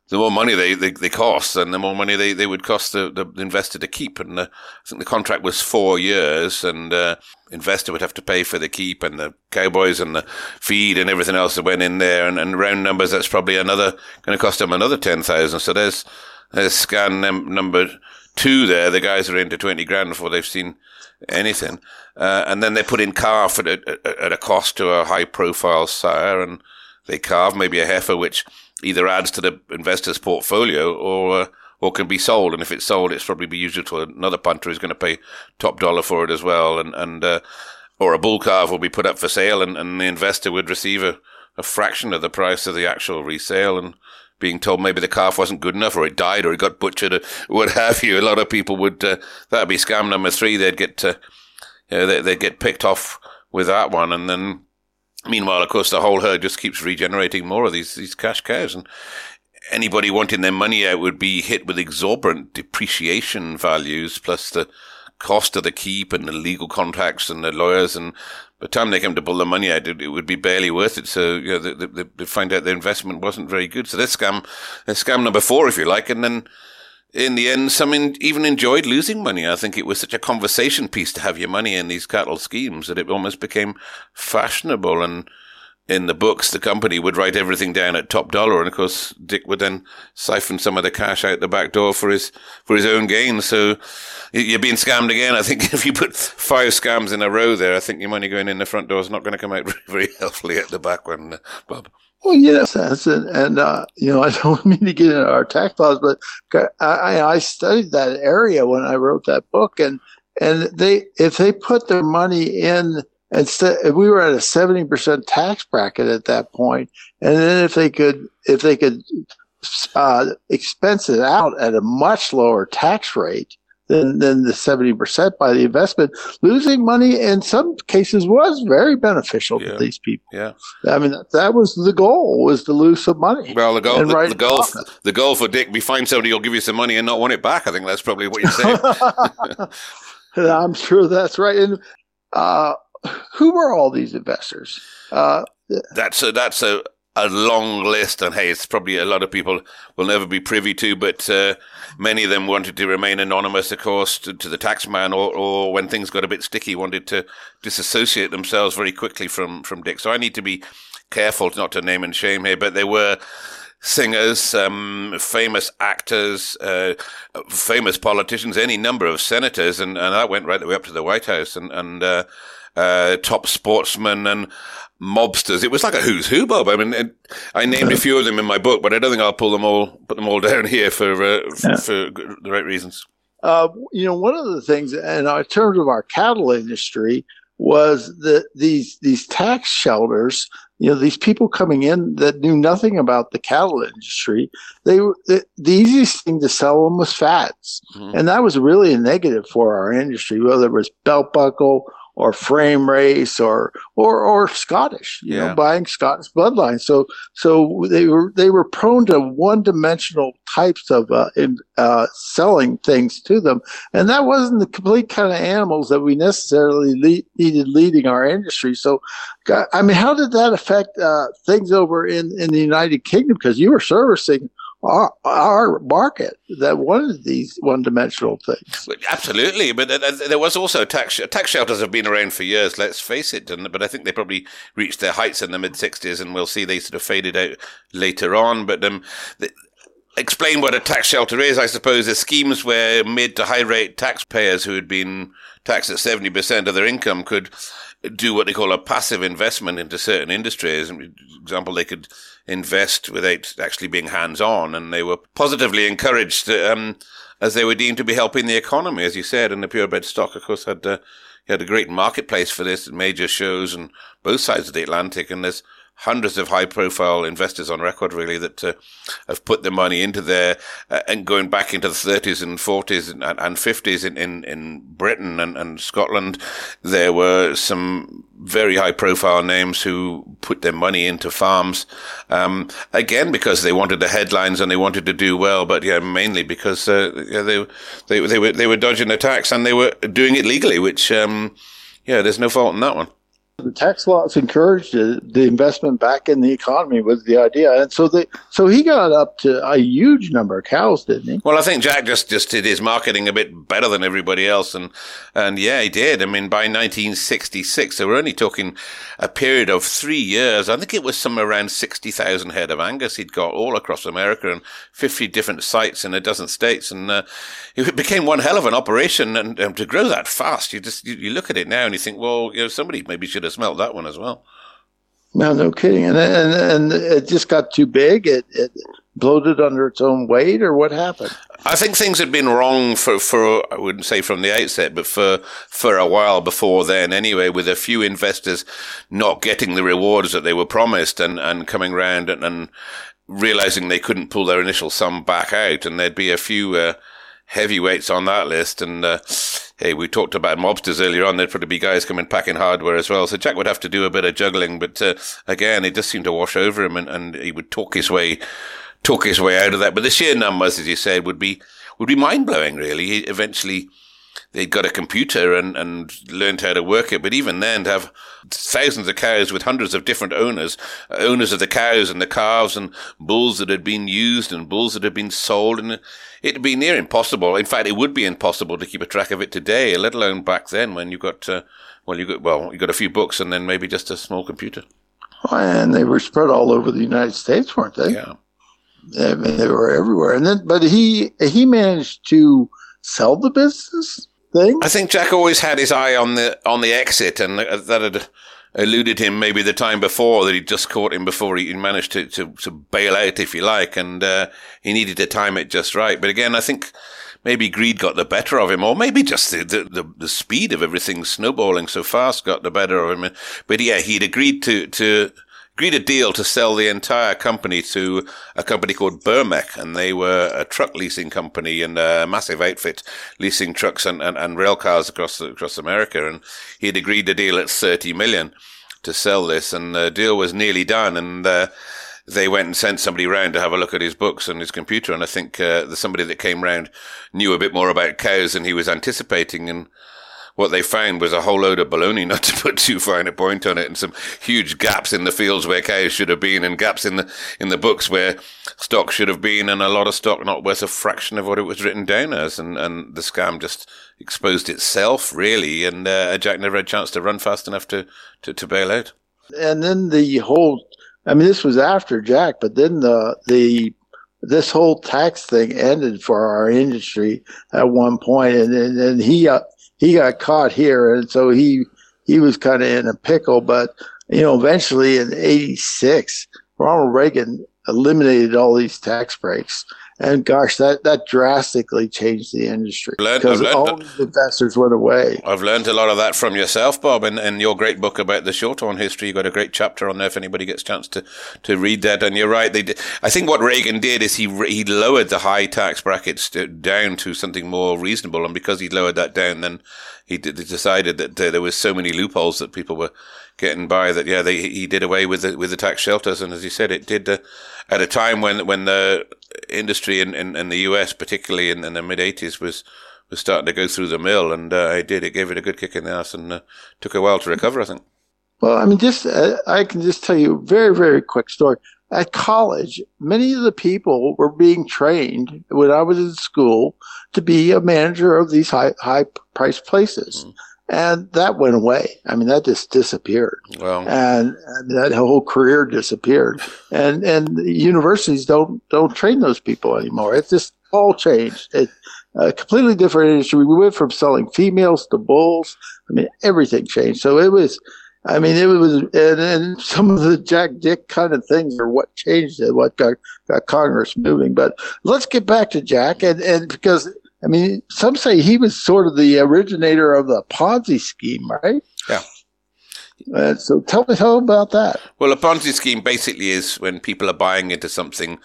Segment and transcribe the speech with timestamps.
[0.08, 2.92] the more money they, they, they cost and the more money they, they would cost
[2.92, 4.18] the, the investor to keep.
[4.18, 7.16] And uh, I think the contract was four years and uh,
[7.50, 10.22] investor would have to pay for the keep and the cowboys and the
[10.60, 12.26] feed and everything else that went in there.
[12.26, 13.92] And, and round numbers, that's probably another,
[14.22, 15.60] going to cost them another 10,000.
[15.60, 16.06] So there's,
[16.52, 17.88] there's scan num- number
[18.34, 18.90] two there.
[18.90, 20.76] The guys are into 20 grand before they've seen
[21.28, 21.80] anything.
[22.16, 25.26] Uh, and then they put in calf at a, at a cost to a high
[25.26, 26.62] profile sire and
[27.06, 28.44] they carve maybe a heifer, which
[28.82, 31.46] either adds to the investor's portfolio or uh,
[31.80, 32.52] or can be sold.
[32.52, 35.18] And if it's sold, it's probably be used to another punter who's going to pay
[35.58, 36.78] top dollar for it as well.
[36.78, 37.40] And and uh,
[37.98, 40.70] or a bull calf will be put up for sale, and, and the investor would
[40.70, 41.18] receive a,
[41.56, 43.78] a fraction of the price of the actual resale.
[43.78, 43.94] And
[44.38, 47.12] being told maybe the calf wasn't good enough, or it died, or it got butchered,
[47.12, 48.18] or what have you.
[48.18, 49.16] A lot of people would uh,
[49.50, 50.56] that'd be scam number three.
[50.56, 51.14] They'd get uh,
[51.90, 53.18] you know, they, they'd get picked off
[53.50, 54.60] with that one, and then
[55.26, 58.74] Meanwhile, of course, the whole herd just keeps regenerating more of these these cash cows,
[58.74, 58.88] and
[59.70, 64.68] anybody wanting their money out would be hit with exorbitant depreciation values plus the
[65.18, 67.96] cost of the keep and the legal contracts and the lawyers.
[67.96, 68.18] And by
[68.60, 70.96] the time they came to pull the money out, it, it would be barely worth
[70.96, 71.08] it.
[71.08, 73.88] So, you know, they, they, they find out their investment wasn't very good.
[73.88, 74.46] So that's scam,
[74.86, 76.08] that's scam number four, if you like.
[76.08, 76.44] And then
[77.18, 79.46] in the end, some in, even enjoyed losing money.
[79.46, 82.36] I think it was such a conversation piece to have your money in these cattle
[82.36, 83.74] schemes that it almost became
[84.14, 85.02] fashionable.
[85.02, 85.28] And
[85.88, 89.12] in the books, the company would write everything down at top dollar, and of course,
[89.14, 92.30] Dick would then siphon some of the cash out the back door for his
[92.64, 93.40] for his own gain.
[93.40, 93.76] So
[94.32, 95.34] you're being scammed again.
[95.34, 98.28] I think if you put five scams in a row there, I think your money
[98.28, 100.78] going in the front door is not going to come out very healthily at the
[100.78, 101.88] back one, uh, Bob.
[102.24, 105.78] Well, yes, and, and uh, you know, I don't mean to get into our tax
[105.78, 106.18] laws, but
[106.80, 110.00] I, I studied that area when I wrote that book, and
[110.40, 115.64] and they if they put their money in instead we were at a 70% tax
[115.64, 116.90] bracket at that point
[117.20, 119.02] and then if they could if they could
[119.94, 123.56] uh, expense it out at a much lower tax rate
[123.88, 126.12] than, than the 70% by the investment.
[126.42, 129.72] Losing money in some cases was very beneficial yeah.
[129.72, 130.26] to these people.
[130.32, 130.52] Yeah.
[130.86, 133.52] I mean, that, that, was the goal was to lose some money.
[133.54, 134.64] Well, the goal, the, the goal,
[135.02, 137.32] the goal for Dick, we find somebody who'll give you some money and not want
[137.32, 137.66] it back.
[137.66, 138.78] I think that's probably what you're saying.
[140.36, 141.56] I'm sure that's right.
[141.56, 141.78] And,
[142.32, 142.74] uh,
[143.34, 144.80] who were all these investors?
[145.10, 145.44] Uh,
[145.94, 146.82] that's a, that's a,
[147.26, 149.60] a long list, and hey, it's probably a lot of people
[149.96, 151.54] will never be privy to, but uh,
[151.98, 155.72] many of them wanted to remain anonymous, of course, to, to the taxman, or, or
[155.72, 157.26] when things got a bit sticky, wanted to
[157.62, 160.00] disassociate themselves very quickly from, from Dick.
[160.00, 160.62] So I need to be
[161.10, 163.18] careful not to name and shame here, but there were
[163.80, 166.94] singers, um, famous actors, uh,
[167.48, 170.92] famous politicians, any number of senators, and, and that went right the way up to
[170.92, 172.24] the White House, and, and uh,
[172.76, 174.48] uh, top sportsmen and
[175.00, 175.62] mobsters.
[175.62, 176.68] It was like a who's who, Bob.
[176.68, 177.14] I mean, it,
[177.54, 179.50] I named a few of them in my book, but I don't think I'll pull
[179.50, 181.76] them all, put them all down here for uh, yeah.
[181.76, 183.06] for, for the right reasons.
[183.42, 187.24] Uh, you know, one of the things, and in terms of our cattle industry,
[187.58, 190.48] was that these these tax shelters.
[190.80, 194.48] You know, these people coming in that knew nothing about the cattle industry.
[194.84, 198.16] They the, the easiest thing to sell them was fats, mm-hmm.
[198.16, 200.40] and that was really a negative for our industry.
[200.40, 201.84] Whether it was belt buckle
[202.18, 205.48] or frame race or or or Scottish, you yeah.
[205.48, 206.80] know, buying Scottish bloodline.
[206.80, 212.08] So so they were they were prone to one dimensional types of uh, in, uh,
[212.12, 213.60] selling things to them,
[213.92, 218.24] and that wasn't the complete kind of animals that we necessarily le- needed leading our
[218.24, 218.74] industry.
[218.74, 219.00] So,
[219.72, 223.34] I mean, how did that affect uh, things over in in the United Kingdom?
[223.34, 224.50] Because you were servicing
[224.82, 228.88] our, our market that wanted these one-dimensional things.
[229.10, 229.88] Absolutely, but
[230.28, 232.78] there was also tax tax shelters have been around for years.
[232.78, 236.20] Let's face it, but I think they probably reached their heights in the mid '60s,
[236.20, 237.56] and we'll see they sort of faded out
[237.92, 238.66] later on.
[238.66, 239.02] But um,
[239.38, 239.50] the,
[240.16, 241.58] explain what a tax shelter is.
[241.58, 245.32] I suppose the schemes where mid to high rate taxpayers who had been
[245.64, 247.50] taxed at seventy percent of their income could
[248.14, 250.88] do what they call a passive investment into certain industries.
[250.88, 251.02] For
[251.42, 252.08] example, they could
[252.46, 256.96] invest without actually being hands on, and they were positively encouraged um,
[257.40, 259.52] as they were deemed to be helping the economy, as you said.
[259.52, 260.98] And the purebred stock, of course, had uh,
[261.48, 263.90] had a great marketplace for this, at major shows and
[264.22, 265.62] both sides of the Atlantic, and there's
[265.98, 268.72] hundreds of high profile investors on record really that uh,
[269.26, 270.56] have put their money into there
[270.90, 274.78] uh, and going back into the 30s and 40s and, and 50s in, in, in
[274.96, 276.38] Britain and, and Scotland
[276.82, 281.84] there were some very high profile names who put their money into farms
[282.30, 285.98] um, again because they wanted the headlines and they wanted to do well but yeah
[285.98, 287.66] mainly because uh, yeah, they,
[288.06, 291.10] they, they were they were dodging the tax and they were doing it legally which
[291.10, 291.52] um,
[292.06, 293.08] yeah there's no fault in that one
[293.58, 298.06] the tax laws encouraged the investment back in the economy was the idea, and so
[298.06, 301.40] the so he got up to a huge number of cows, didn't he?
[301.44, 304.76] Well, I think Jack just just did his marketing a bit better than everybody else,
[304.76, 304.90] and
[305.34, 306.22] and yeah, he did.
[306.22, 308.76] I mean, by 1966, so we're only talking
[309.18, 310.68] a period of three years.
[310.68, 314.52] I think it was somewhere around 60,000 head of Angus he'd got all across America
[314.52, 317.22] and 50 different sites in a dozen states, and uh,
[317.74, 319.36] it became one hell of an operation.
[319.36, 321.92] And um, to grow that fast, you just you, you look at it now and
[321.92, 324.44] you think, well, you know, somebody maybe should have have smelt that one as well.
[325.34, 326.04] No, no kidding.
[326.04, 328.26] And and and it just got too big.
[328.26, 328.72] It, it
[329.16, 331.36] bloated under its own weight, or what happened?
[331.66, 335.06] I think things had been wrong for for I wouldn't say from the outset, but
[335.06, 335.38] for
[335.68, 337.12] for a while before then.
[337.12, 338.64] Anyway, with a few investors
[339.10, 342.68] not getting the rewards that they were promised, and and coming round and, and
[343.26, 346.76] realizing they couldn't pull their initial sum back out, and there'd be a few.
[346.76, 346.94] Uh,
[347.48, 348.80] heavyweights on that list.
[348.80, 349.18] And uh,
[349.78, 351.36] hey, we talked about mobsters earlier on.
[351.36, 353.26] There'd probably be guys coming packing hardware as well.
[353.26, 354.78] So Jack would have to do a bit of juggling.
[354.78, 355.14] But uh,
[355.46, 358.38] again, it just seemed to wash over him, and, and he would talk his way,
[359.02, 359.94] talk his way out of that.
[359.94, 361.62] But the sheer numbers, as you said, would be
[361.98, 362.76] would be mind blowing.
[362.76, 363.88] Really, he eventually
[364.52, 367.22] they'd got a computer and, and learned how to work it.
[367.22, 368.12] But even then, to have
[368.50, 370.76] thousands of cows with hundreds of different owners,
[371.10, 374.94] owners of the cows and the calves and bulls that had been used and bulls
[374.94, 376.00] that had been sold, and
[376.42, 377.56] it'd be near impossible.
[377.56, 380.42] In fact, it would be impossible to keep a track of it today, let alone
[380.42, 381.62] back then when you got, uh,
[382.06, 384.44] well, you got, well, you got a few books and then maybe just a small
[384.44, 384.82] computer.
[385.50, 388.10] And they were spread all over the United States, weren't they?
[388.10, 388.34] Yeah.
[389.18, 390.34] I mean, they were everywhere.
[390.34, 392.68] And then, but he he managed to
[393.02, 394.78] sell the business thing.
[394.82, 398.28] I think Jack always had his eye on the on the exit, and that had
[398.78, 402.26] eluded him maybe the time before that he'd just caught him before he managed to
[402.26, 404.46] to, to bail out, if you like, and uh,
[404.80, 406.20] he needed to time it just right.
[406.20, 406.92] But again, I think
[407.44, 410.82] maybe greed got the better of him, or maybe just the, the, the, speed of
[410.82, 413.32] everything snowballing so fast got the better of him.
[413.66, 415.32] But yeah, he'd agreed to, to
[415.78, 418.26] agreed a deal to sell the entire company to
[418.56, 423.04] a company called Bermec, and they were a truck leasing company and a massive outfit
[423.38, 426.28] leasing trucks and, and, and rail cars across across America.
[426.28, 426.40] And
[426.80, 428.52] he'd agreed a deal at thirty million
[429.04, 431.16] to sell this, and the deal was nearly done.
[431.16, 431.68] And uh,
[432.26, 434.72] they went and sent somebody round to have a look at his books and his
[434.72, 435.12] computer.
[435.12, 436.90] And I think uh, the somebody that came round
[437.32, 439.86] knew a bit more about cows than he was anticipating, and
[440.58, 443.32] what they found was a whole load of baloney, not to put too fine a
[443.32, 446.64] point on it, and some huge gaps in the fields where cows should have been,
[446.64, 448.36] and gaps in the in the books where
[448.76, 451.60] stock should have been, and a lot of stock not worth a fraction of what
[451.60, 453.88] it was written down as, and and the scam just
[454.18, 458.04] exposed itself really, and uh, Jack never had a chance to run fast enough to,
[458.42, 459.12] to to bail out.
[459.56, 460.88] And then the whole,
[461.24, 463.94] I mean, this was after Jack, but then the the
[464.42, 469.60] this whole tax thing ended for our industry at one point, and and, he uh,
[469.98, 471.84] he got caught here, and so he
[472.24, 473.60] he was kind of in a pickle.
[473.60, 473.94] But
[474.28, 476.46] you know, eventually in '86,
[476.78, 479.84] Ronald Reagan eliminated all these tax breaks,
[480.20, 485.40] and gosh, that, that drastically changed the industry because all these investors went away.
[485.44, 488.44] I've learned a lot of that from yourself, Bob, in, in your great book about
[488.44, 489.28] the short-horn history.
[489.28, 491.24] You got a great chapter on there if anybody gets a chance to,
[491.62, 492.24] to read that.
[492.24, 492.72] And you're right.
[492.72, 496.50] They did, I think what Reagan did is he he lowered the high tax brackets
[496.50, 499.80] to, down to something more reasonable, and because he lowered that down, then
[500.26, 503.12] he decided that uh, there was so many loopholes that people were
[503.56, 506.52] getting by that yeah they, he did away with the with the tax shelters and
[506.52, 507.38] as you said it did uh,
[507.88, 509.26] at a time when when the
[509.68, 512.84] industry in, in, in the US particularly in, in the mid 80s was
[513.30, 515.62] was starting to go through the mill and uh, it did it gave it a
[515.62, 516.60] good kick in the ass and uh,
[517.00, 518.02] took a while to recover I think
[518.60, 521.76] well I mean just uh, I can just tell you a very very quick story
[522.10, 526.96] at college many of the people were being trained when I was in school
[527.32, 530.44] to be a manager of these high high priced places.
[530.46, 530.54] Mm.
[530.90, 532.18] And that went away.
[532.26, 533.60] I mean, that just disappeared.
[533.78, 536.62] Well, and, and that whole career disappeared.
[536.90, 540.34] And and universities don't don't train those people anymore.
[540.34, 541.74] It's just all changed.
[541.74, 541.90] It,
[542.34, 543.64] a completely different industry.
[543.64, 545.76] We went from selling females to bulls.
[546.08, 547.20] I mean, everything changed.
[547.20, 547.80] So it was,
[548.26, 551.88] I mean, it was, and, and some of the Jack Dick kind of things are
[551.88, 553.14] what changed it, what got,
[553.48, 554.54] got Congress moving.
[554.54, 557.12] But let's get back to Jack, and, and because
[557.42, 561.82] I mean, some say he was sort of the originator of the Ponzi scheme, right?
[562.08, 562.22] Yeah.
[563.34, 565.00] Uh, so tell me how about that.
[565.18, 568.38] Well, a Ponzi scheme basically is when people are buying into something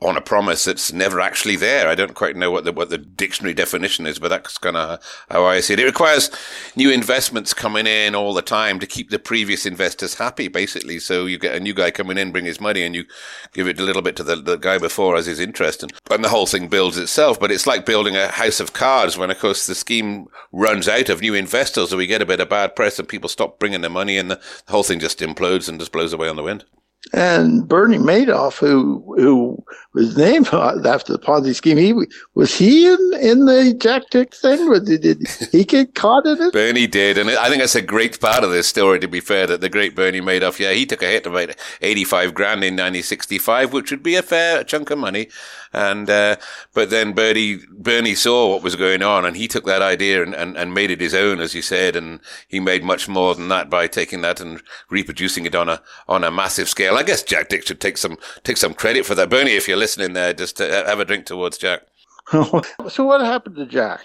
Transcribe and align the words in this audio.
on 0.00 0.16
a 0.16 0.20
promise 0.20 0.64
that's 0.64 0.92
never 0.92 1.20
actually 1.20 1.56
there. 1.56 1.88
I 1.88 1.96
don't 1.96 2.14
quite 2.14 2.36
know 2.36 2.50
what 2.50 2.64
the 2.64 2.72
what 2.72 2.88
the 2.88 2.98
dictionary 2.98 3.54
definition 3.54 4.06
is, 4.06 4.18
but 4.18 4.28
that's 4.28 4.56
kind 4.56 4.76
of 4.76 5.00
how 5.28 5.44
I 5.44 5.60
see 5.60 5.72
it. 5.72 5.80
It 5.80 5.84
requires 5.84 6.30
new 6.76 6.90
investments 6.90 7.52
coming 7.52 7.86
in 7.86 8.14
all 8.14 8.32
the 8.32 8.42
time 8.42 8.78
to 8.78 8.86
keep 8.86 9.10
the 9.10 9.18
previous 9.18 9.66
investors 9.66 10.14
happy, 10.14 10.46
basically. 10.46 11.00
So 11.00 11.26
you 11.26 11.38
get 11.38 11.56
a 11.56 11.60
new 11.60 11.74
guy 11.74 11.90
coming 11.90 12.16
in, 12.16 12.30
bring 12.30 12.44
his 12.44 12.60
money, 12.60 12.84
and 12.84 12.94
you 12.94 13.04
give 13.52 13.66
it 13.66 13.80
a 13.80 13.82
little 13.82 14.02
bit 14.02 14.14
to 14.16 14.22
the, 14.22 14.36
the 14.36 14.56
guy 14.56 14.78
before 14.78 15.16
as 15.16 15.26
his 15.26 15.40
interest, 15.40 15.82
and, 15.82 15.92
and 16.10 16.24
the 16.24 16.28
whole 16.28 16.46
thing 16.46 16.68
builds 16.68 16.96
itself. 16.96 17.40
But 17.40 17.50
it's 17.50 17.66
like 17.66 17.84
building 17.84 18.16
a 18.16 18.28
house 18.28 18.60
of 18.60 18.72
cards 18.72 19.18
when, 19.18 19.30
of 19.30 19.38
course, 19.38 19.66
the 19.66 19.74
scheme 19.74 20.28
runs 20.52 20.88
out 20.88 21.08
of 21.08 21.22
new 21.22 21.34
investors, 21.34 21.92
or 21.92 21.96
we 21.96 22.06
get 22.06 22.22
a 22.22 22.26
bit 22.26 22.40
of 22.40 22.48
bad 22.48 22.76
press, 22.76 22.98
and 22.98 23.08
people 23.08 23.28
stop 23.28 23.58
bringing 23.58 23.80
their 23.80 23.90
money, 23.90 24.16
and 24.16 24.30
the, 24.30 24.40
the 24.66 24.72
whole 24.72 24.84
thing 24.84 25.00
just 25.00 25.18
implodes 25.18 25.68
and 25.68 25.80
just 25.80 25.92
blows 25.92 26.12
away 26.12 26.28
on 26.28 26.36
the 26.36 26.42
wind. 26.44 26.64
And 27.12 27.66
Bernie 27.66 27.96
Madoff, 27.96 28.58
who 28.58 29.02
who 29.16 29.64
was 29.94 30.16
named 30.16 30.48
after 30.52 31.12
the 31.12 31.18
Ponzi 31.18 31.54
scheme, 31.54 31.78
he 31.78 31.94
was 32.34 32.54
he 32.54 32.86
in, 32.86 33.12
in 33.20 33.46
the 33.46 33.74
Jack 33.78 34.02
Dick 34.10 34.34
thing? 34.34 34.70
Did, 34.84 35.02
did 35.02 35.26
he 35.50 35.64
get 35.64 35.94
caught 35.94 36.26
in 36.26 36.42
it? 36.42 36.52
Bernie 36.52 36.86
did, 36.86 37.16
and 37.16 37.30
I 37.30 37.48
think 37.48 37.60
that's 37.60 37.74
a 37.74 37.82
great 37.82 38.20
part 38.20 38.44
of 38.44 38.50
this 38.50 38.66
story. 38.66 38.98
To 38.98 39.08
be 39.08 39.20
fair, 39.20 39.46
that 39.46 39.60
the 39.60 39.70
great 39.70 39.94
Bernie 39.94 40.20
Madoff, 40.20 40.58
yeah, 40.58 40.72
he 40.72 40.84
took 40.84 41.02
a 41.02 41.06
hit 41.06 41.24
of 41.24 41.32
about 41.32 41.56
eighty-five 41.80 42.34
grand 42.34 42.62
in 42.64 42.76
nineteen 42.76 43.02
sixty-five, 43.02 43.72
which 43.72 43.90
would 43.90 44.02
be 44.02 44.16
a 44.16 44.22
fair 44.22 44.62
chunk 44.64 44.90
of 44.90 44.98
money. 44.98 45.28
And 45.72 46.08
uh, 46.08 46.36
but 46.72 46.90
then 46.90 47.12
Bernie 47.12 47.60
Bernie 47.70 48.14
saw 48.14 48.50
what 48.50 48.62
was 48.62 48.76
going 48.76 49.02
on, 49.02 49.24
and 49.24 49.36
he 49.36 49.48
took 49.48 49.64
that 49.66 49.82
idea 49.82 50.22
and, 50.22 50.34
and, 50.34 50.56
and 50.56 50.74
made 50.74 50.90
it 50.90 51.00
his 51.00 51.14
own, 51.14 51.40
as 51.40 51.54
you 51.54 51.62
said, 51.62 51.96
and 51.96 52.20
he 52.48 52.60
made 52.60 52.84
much 52.84 53.08
more 53.08 53.34
than 53.34 53.48
that 53.48 53.68
by 53.68 53.86
taking 53.86 54.22
that 54.22 54.40
and 54.40 54.62
reproducing 54.90 55.44
it 55.46 55.54
on 55.54 55.68
a 55.68 55.82
on 56.08 56.24
a 56.24 56.30
massive 56.30 56.68
scale. 56.68 56.96
I 56.96 57.02
guess 57.02 57.22
Jack 57.22 57.48
Dick 57.48 57.66
should 57.66 57.80
take 57.80 57.98
some 57.98 58.16
take 58.44 58.56
some 58.56 58.74
credit 58.74 59.04
for 59.04 59.14
that. 59.14 59.30
Bernie, 59.30 59.52
if 59.52 59.68
you're 59.68 59.76
listening 59.76 60.14
there, 60.14 60.32
just 60.32 60.58
have 60.58 61.00
a 61.00 61.04
drink 61.04 61.26
towards 61.26 61.58
Jack. 61.58 61.82
so 62.32 63.04
what 63.04 63.20
happened 63.20 63.56
to 63.56 63.66
Jack? 63.66 64.00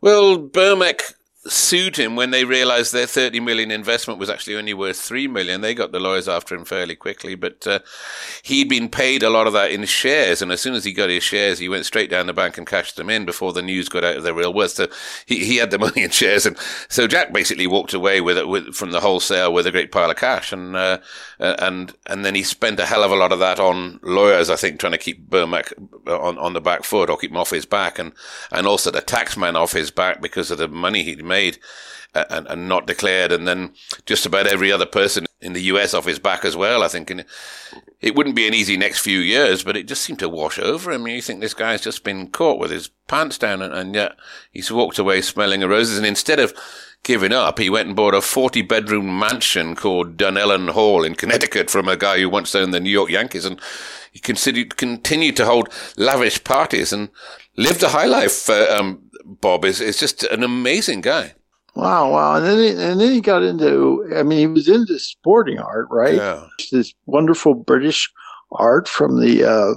Well, 0.00 0.38
Bermec 0.38 1.14
sued 1.46 1.96
him 1.96 2.16
when 2.16 2.30
they 2.30 2.44
realized 2.44 2.92
their 2.92 3.06
30 3.06 3.40
million 3.40 3.70
investment 3.70 4.18
was 4.18 4.30
actually 4.30 4.56
only 4.56 4.72
worth 4.72 4.96
3 4.96 5.28
million. 5.28 5.60
They 5.60 5.74
got 5.74 5.92
the 5.92 6.00
lawyers 6.00 6.28
after 6.28 6.54
him 6.54 6.64
fairly 6.64 6.96
quickly, 6.96 7.34
but 7.34 7.66
uh, 7.66 7.80
he'd 8.42 8.68
been 8.68 8.88
paid 8.88 9.22
a 9.22 9.28
lot 9.28 9.46
of 9.46 9.52
that 9.52 9.70
in 9.70 9.84
shares. 9.84 10.40
And 10.40 10.50
as 10.50 10.60
soon 10.62 10.74
as 10.74 10.84
he 10.84 10.92
got 10.92 11.10
his 11.10 11.22
shares, 11.22 11.58
he 11.58 11.68
went 11.68 11.84
straight 11.84 12.08
down 12.08 12.26
the 12.26 12.32
bank 12.32 12.56
and 12.56 12.66
cashed 12.66 12.96
them 12.96 13.10
in 13.10 13.26
before 13.26 13.52
the 13.52 13.62
news 13.62 13.90
got 13.90 14.04
out 14.04 14.16
of 14.16 14.22
their 14.22 14.32
real 14.32 14.54
worth. 14.54 14.72
So 14.72 14.88
he, 15.26 15.44
he 15.44 15.56
had 15.56 15.70
the 15.70 15.78
money 15.84 16.02
in 16.02 16.10
shares. 16.10 16.46
And 16.46 16.56
so 16.88 17.06
Jack 17.06 17.32
basically 17.32 17.66
walked 17.66 17.92
away 17.92 18.22
with 18.22 18.38
it 18.38 18.48
with, 18.48 18.74
from 18.74 18.92
the 18.92 19.00
wholesale 19.00 19.52
with 19.52 19.66
a 19.66 19.72
great 19.72 19.92
pile 19.92 20.10
of 20.10 20.16
cash. 20.16 20.50
And, 20.50 20.74
uh, 20.74 20.98
and, 21.38 21.92
and 22.06 22.24
then 22.24 22.34
he 22.34 22.42
spent 22.42 22.80
a 22.80 22.86
hell 22.86 23.04
of 23.04 23.10
a 23.10 23.16
lot 23.16 23.32
of 23.32 23.38
that 23.40 23.60
on 23.60 24.00
lawyers, 24.02 24.48
I 24.48 24.56
think, 24.56 24.80
trying 24.80 24.92
to 24.92 24.98
keep 24.98 25.28
Bermec 25.28 25.72
on, 26.08 26.38
on 26.38 26.54
the 26.54 26.60
back 26.60 26.84
foot 26.84 27.10
or 27.10 27.18
keep 27.18 27.32
him 27.32 27.36
off 27.36 27.50
his 27.50 27.66
back 27.66 27.98
and, 27.98 28.12
and 28.50 28.66
also 28.66 28.90
the 28.90 29.02
taxman 29.02 29.56
off 29.56 29.72
his 29.72 29.90
back 29.90 30.22
because 30.22 30.50
of 30.50 30.56
the 30.56 30.68
money 30.68 31.02
he'd 31.02 31.22
made 31.24 31.33
uh, 32.14 32.24
and, 32.30 32.46
and 32.46 32.68
not 32.68 32.86
declared. 32.86 33.32
And 33.32 33.46
then 33.46 33.72
just 34.06 34.26
about 34.26 34.46
every 34.46 34.70
other 34.70 34.86
person 34.86 35.26
in 35.40 35.52
the 35.52 35.62
US 35.62 35.94
off 35.94 36.06
his 36.06 36.18
back 36.18 36.44
as 36.44 36.56
well, 36.56 36.82
I 36.82 36.88
think. 36.88 37.10
And 37.10 37.24
it 38.00 38.14
wouldn't 38.14 38.36
be 38.36 38.46
an 38.46 38.54
easy 38.54 38.76
next 38.76 39.00
few 39.00 39.18
years, 39.18 39.64
but 39.64 39.76
it 39.76 39.88
just 39.88 40.02
seemed 40.02 40.20
to 40.20 40.28
wash 40.28 40.58
over 40.58 40.92
him. 40.92 41.06
You 41.06 41.20
think 41.20 41.40
this 41.40 41.54
guy's 41.54 41.82
just 41.82 42.04
been 42.04 42.28
caught 42.28 42.58
with 42.58 42.70
his 42.70 42.88
pants 43.08 43.38
down 43.38 43.62
and, 43.62 43.74
and 43.74 43.94
yet 43.94 44.12
he's 44.52 44.70
walked 44.70 44.98
away 44.98 45.20
smelling 45.22 45.62
of 45.62 45.70
roses. 45.70 45.98
And 45.98 46.06
instead 46.06 46.38
of 46.38 46.54
giving 47.02 47.32
up, 47.32 47.58
he 47.58 47.68
went 47.68 47.88
and 47.88 47.96
bought 47.96 48.14
a 48.14 48.20
40 48.20 48.62
bedroom 48.62 49.18
mansion 49.18 49.74
called 49.74 50.16
Dunellen 50.16 50.70
Hall 50.70 51.04
in 51.04 51.14
Connecticut 51.14 51.68
from 51.68 51.88
a 51.88 51.96
guy 51.96 52.20
who 52.20 52.28
once 52.28 52.54
owned 52.54 52.72
the 52.72 52.80
New 52.80 52.90
York 52.90 53.10
Yankees. 53.10 53.44
And 53.44 53.60
he 54.12 54.20
considered, 54.20 54.76
continued 54.76 55.36
to 55.36 55.46
hold 55.46 55.68
lavish 55.96 56.42
parties 56.44 56.92
and 56.92 57.10
lived 57.56 57.82
a 57.82 57.88
high 57.88 58.06
life. 58.06 58.48
Uh, 58.48 58.76
um, 58.78 59.03
Bob 59.24 59.64
is, 59.64 59.80
is 59.80 59.98
just 59.98 60.22
an 60.24 60.42
amazing 60.42 61.00
guy. 61.00 61.34
Wow, 61.74 62.12
wow. 62.12 62.36
And 62.36 62.46
then 62.46 62.58
he, 62.58 62.68
and 62.70 63.00
then 63.00 63.12
he 63.12 63.20
got 63.20 63.42
into 63.42 64.08
I 64.14 64.22
mean 64.22 64.38
he 64.38 64.46
was 64.46 64.68
into 64.68 64.98
sporting 64.98 65.58
art, 65.58 65.88
right? 65.90 66.14
Yeah. 66.14 66.46
This 66.70 66.94
wonderful 67.06 67.54
British 67.54 68.12
art 68.52 68.86
from 68.88 69.20
the 69.20 69.44
uh, 69.44 69.74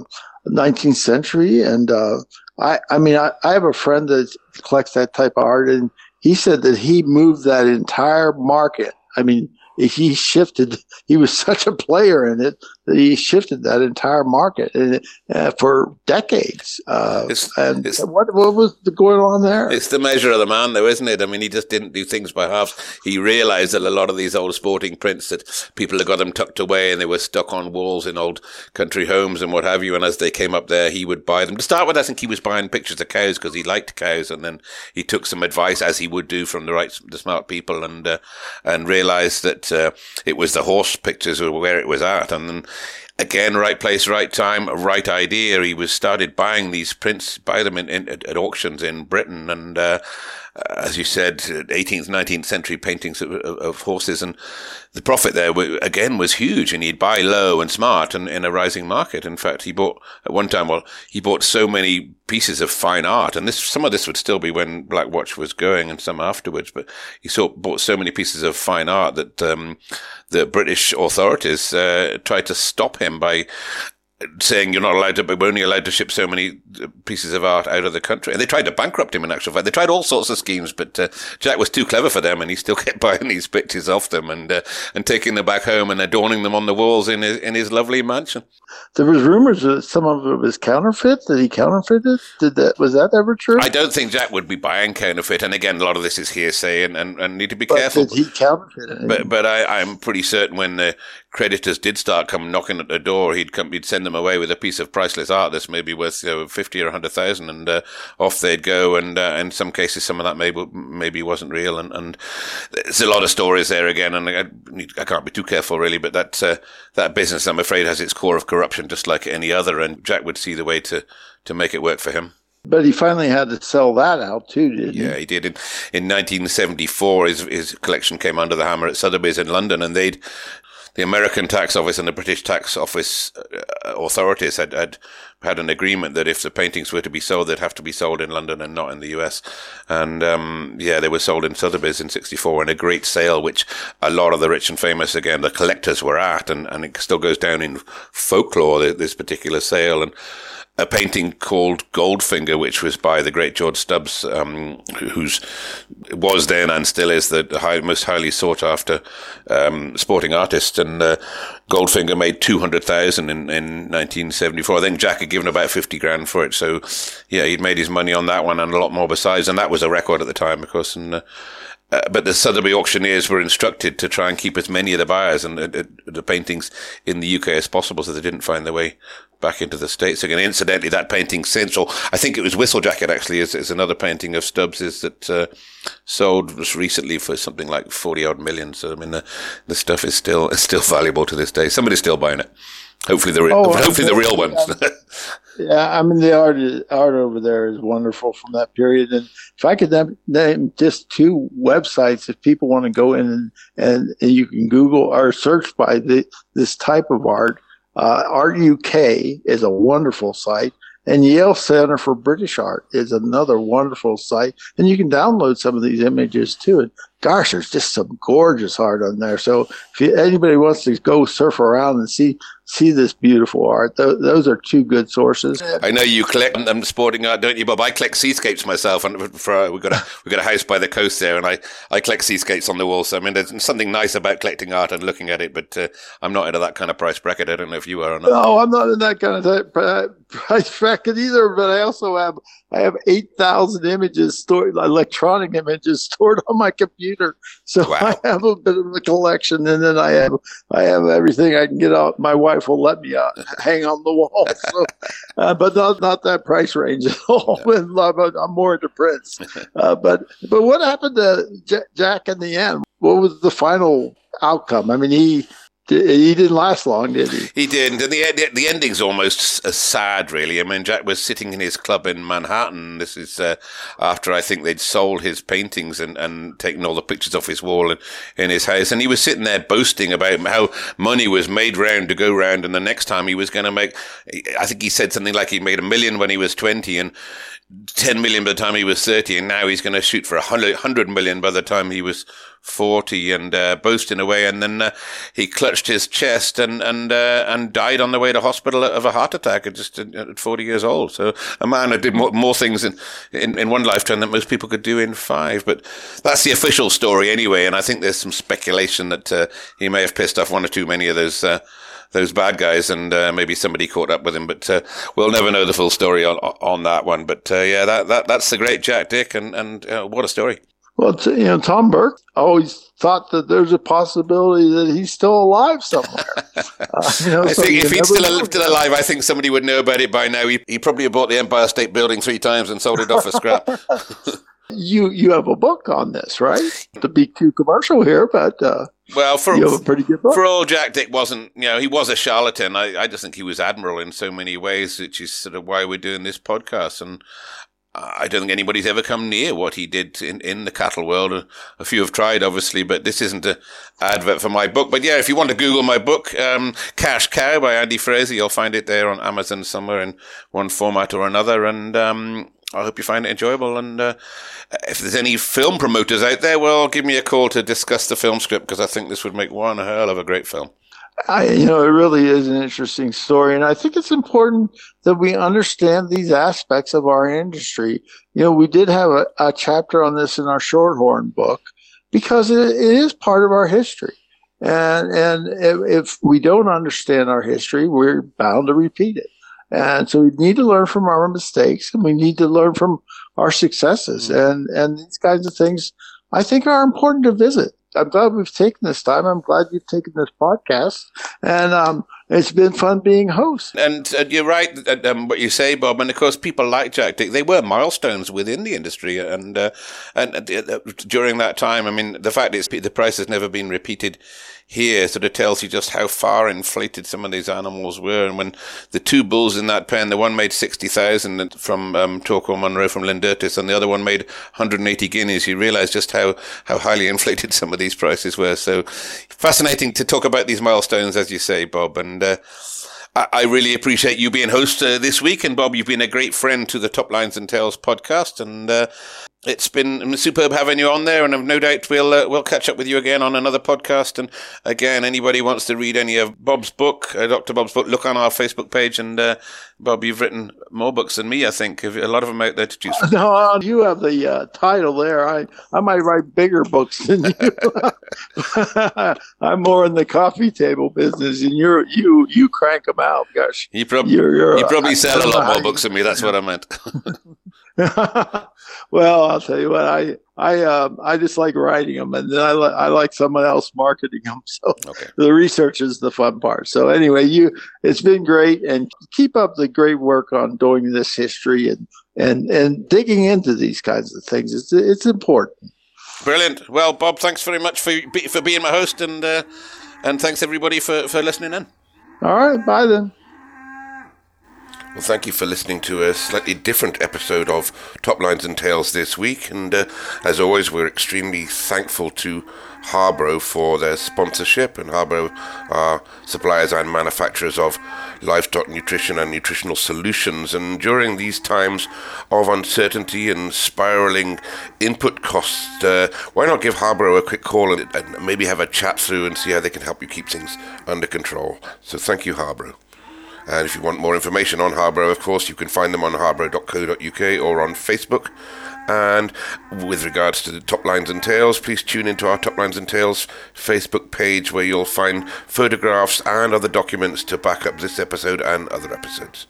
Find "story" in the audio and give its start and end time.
306.88-307.30, 315.90-316.24, 320.28-320.58, 373.10-373.56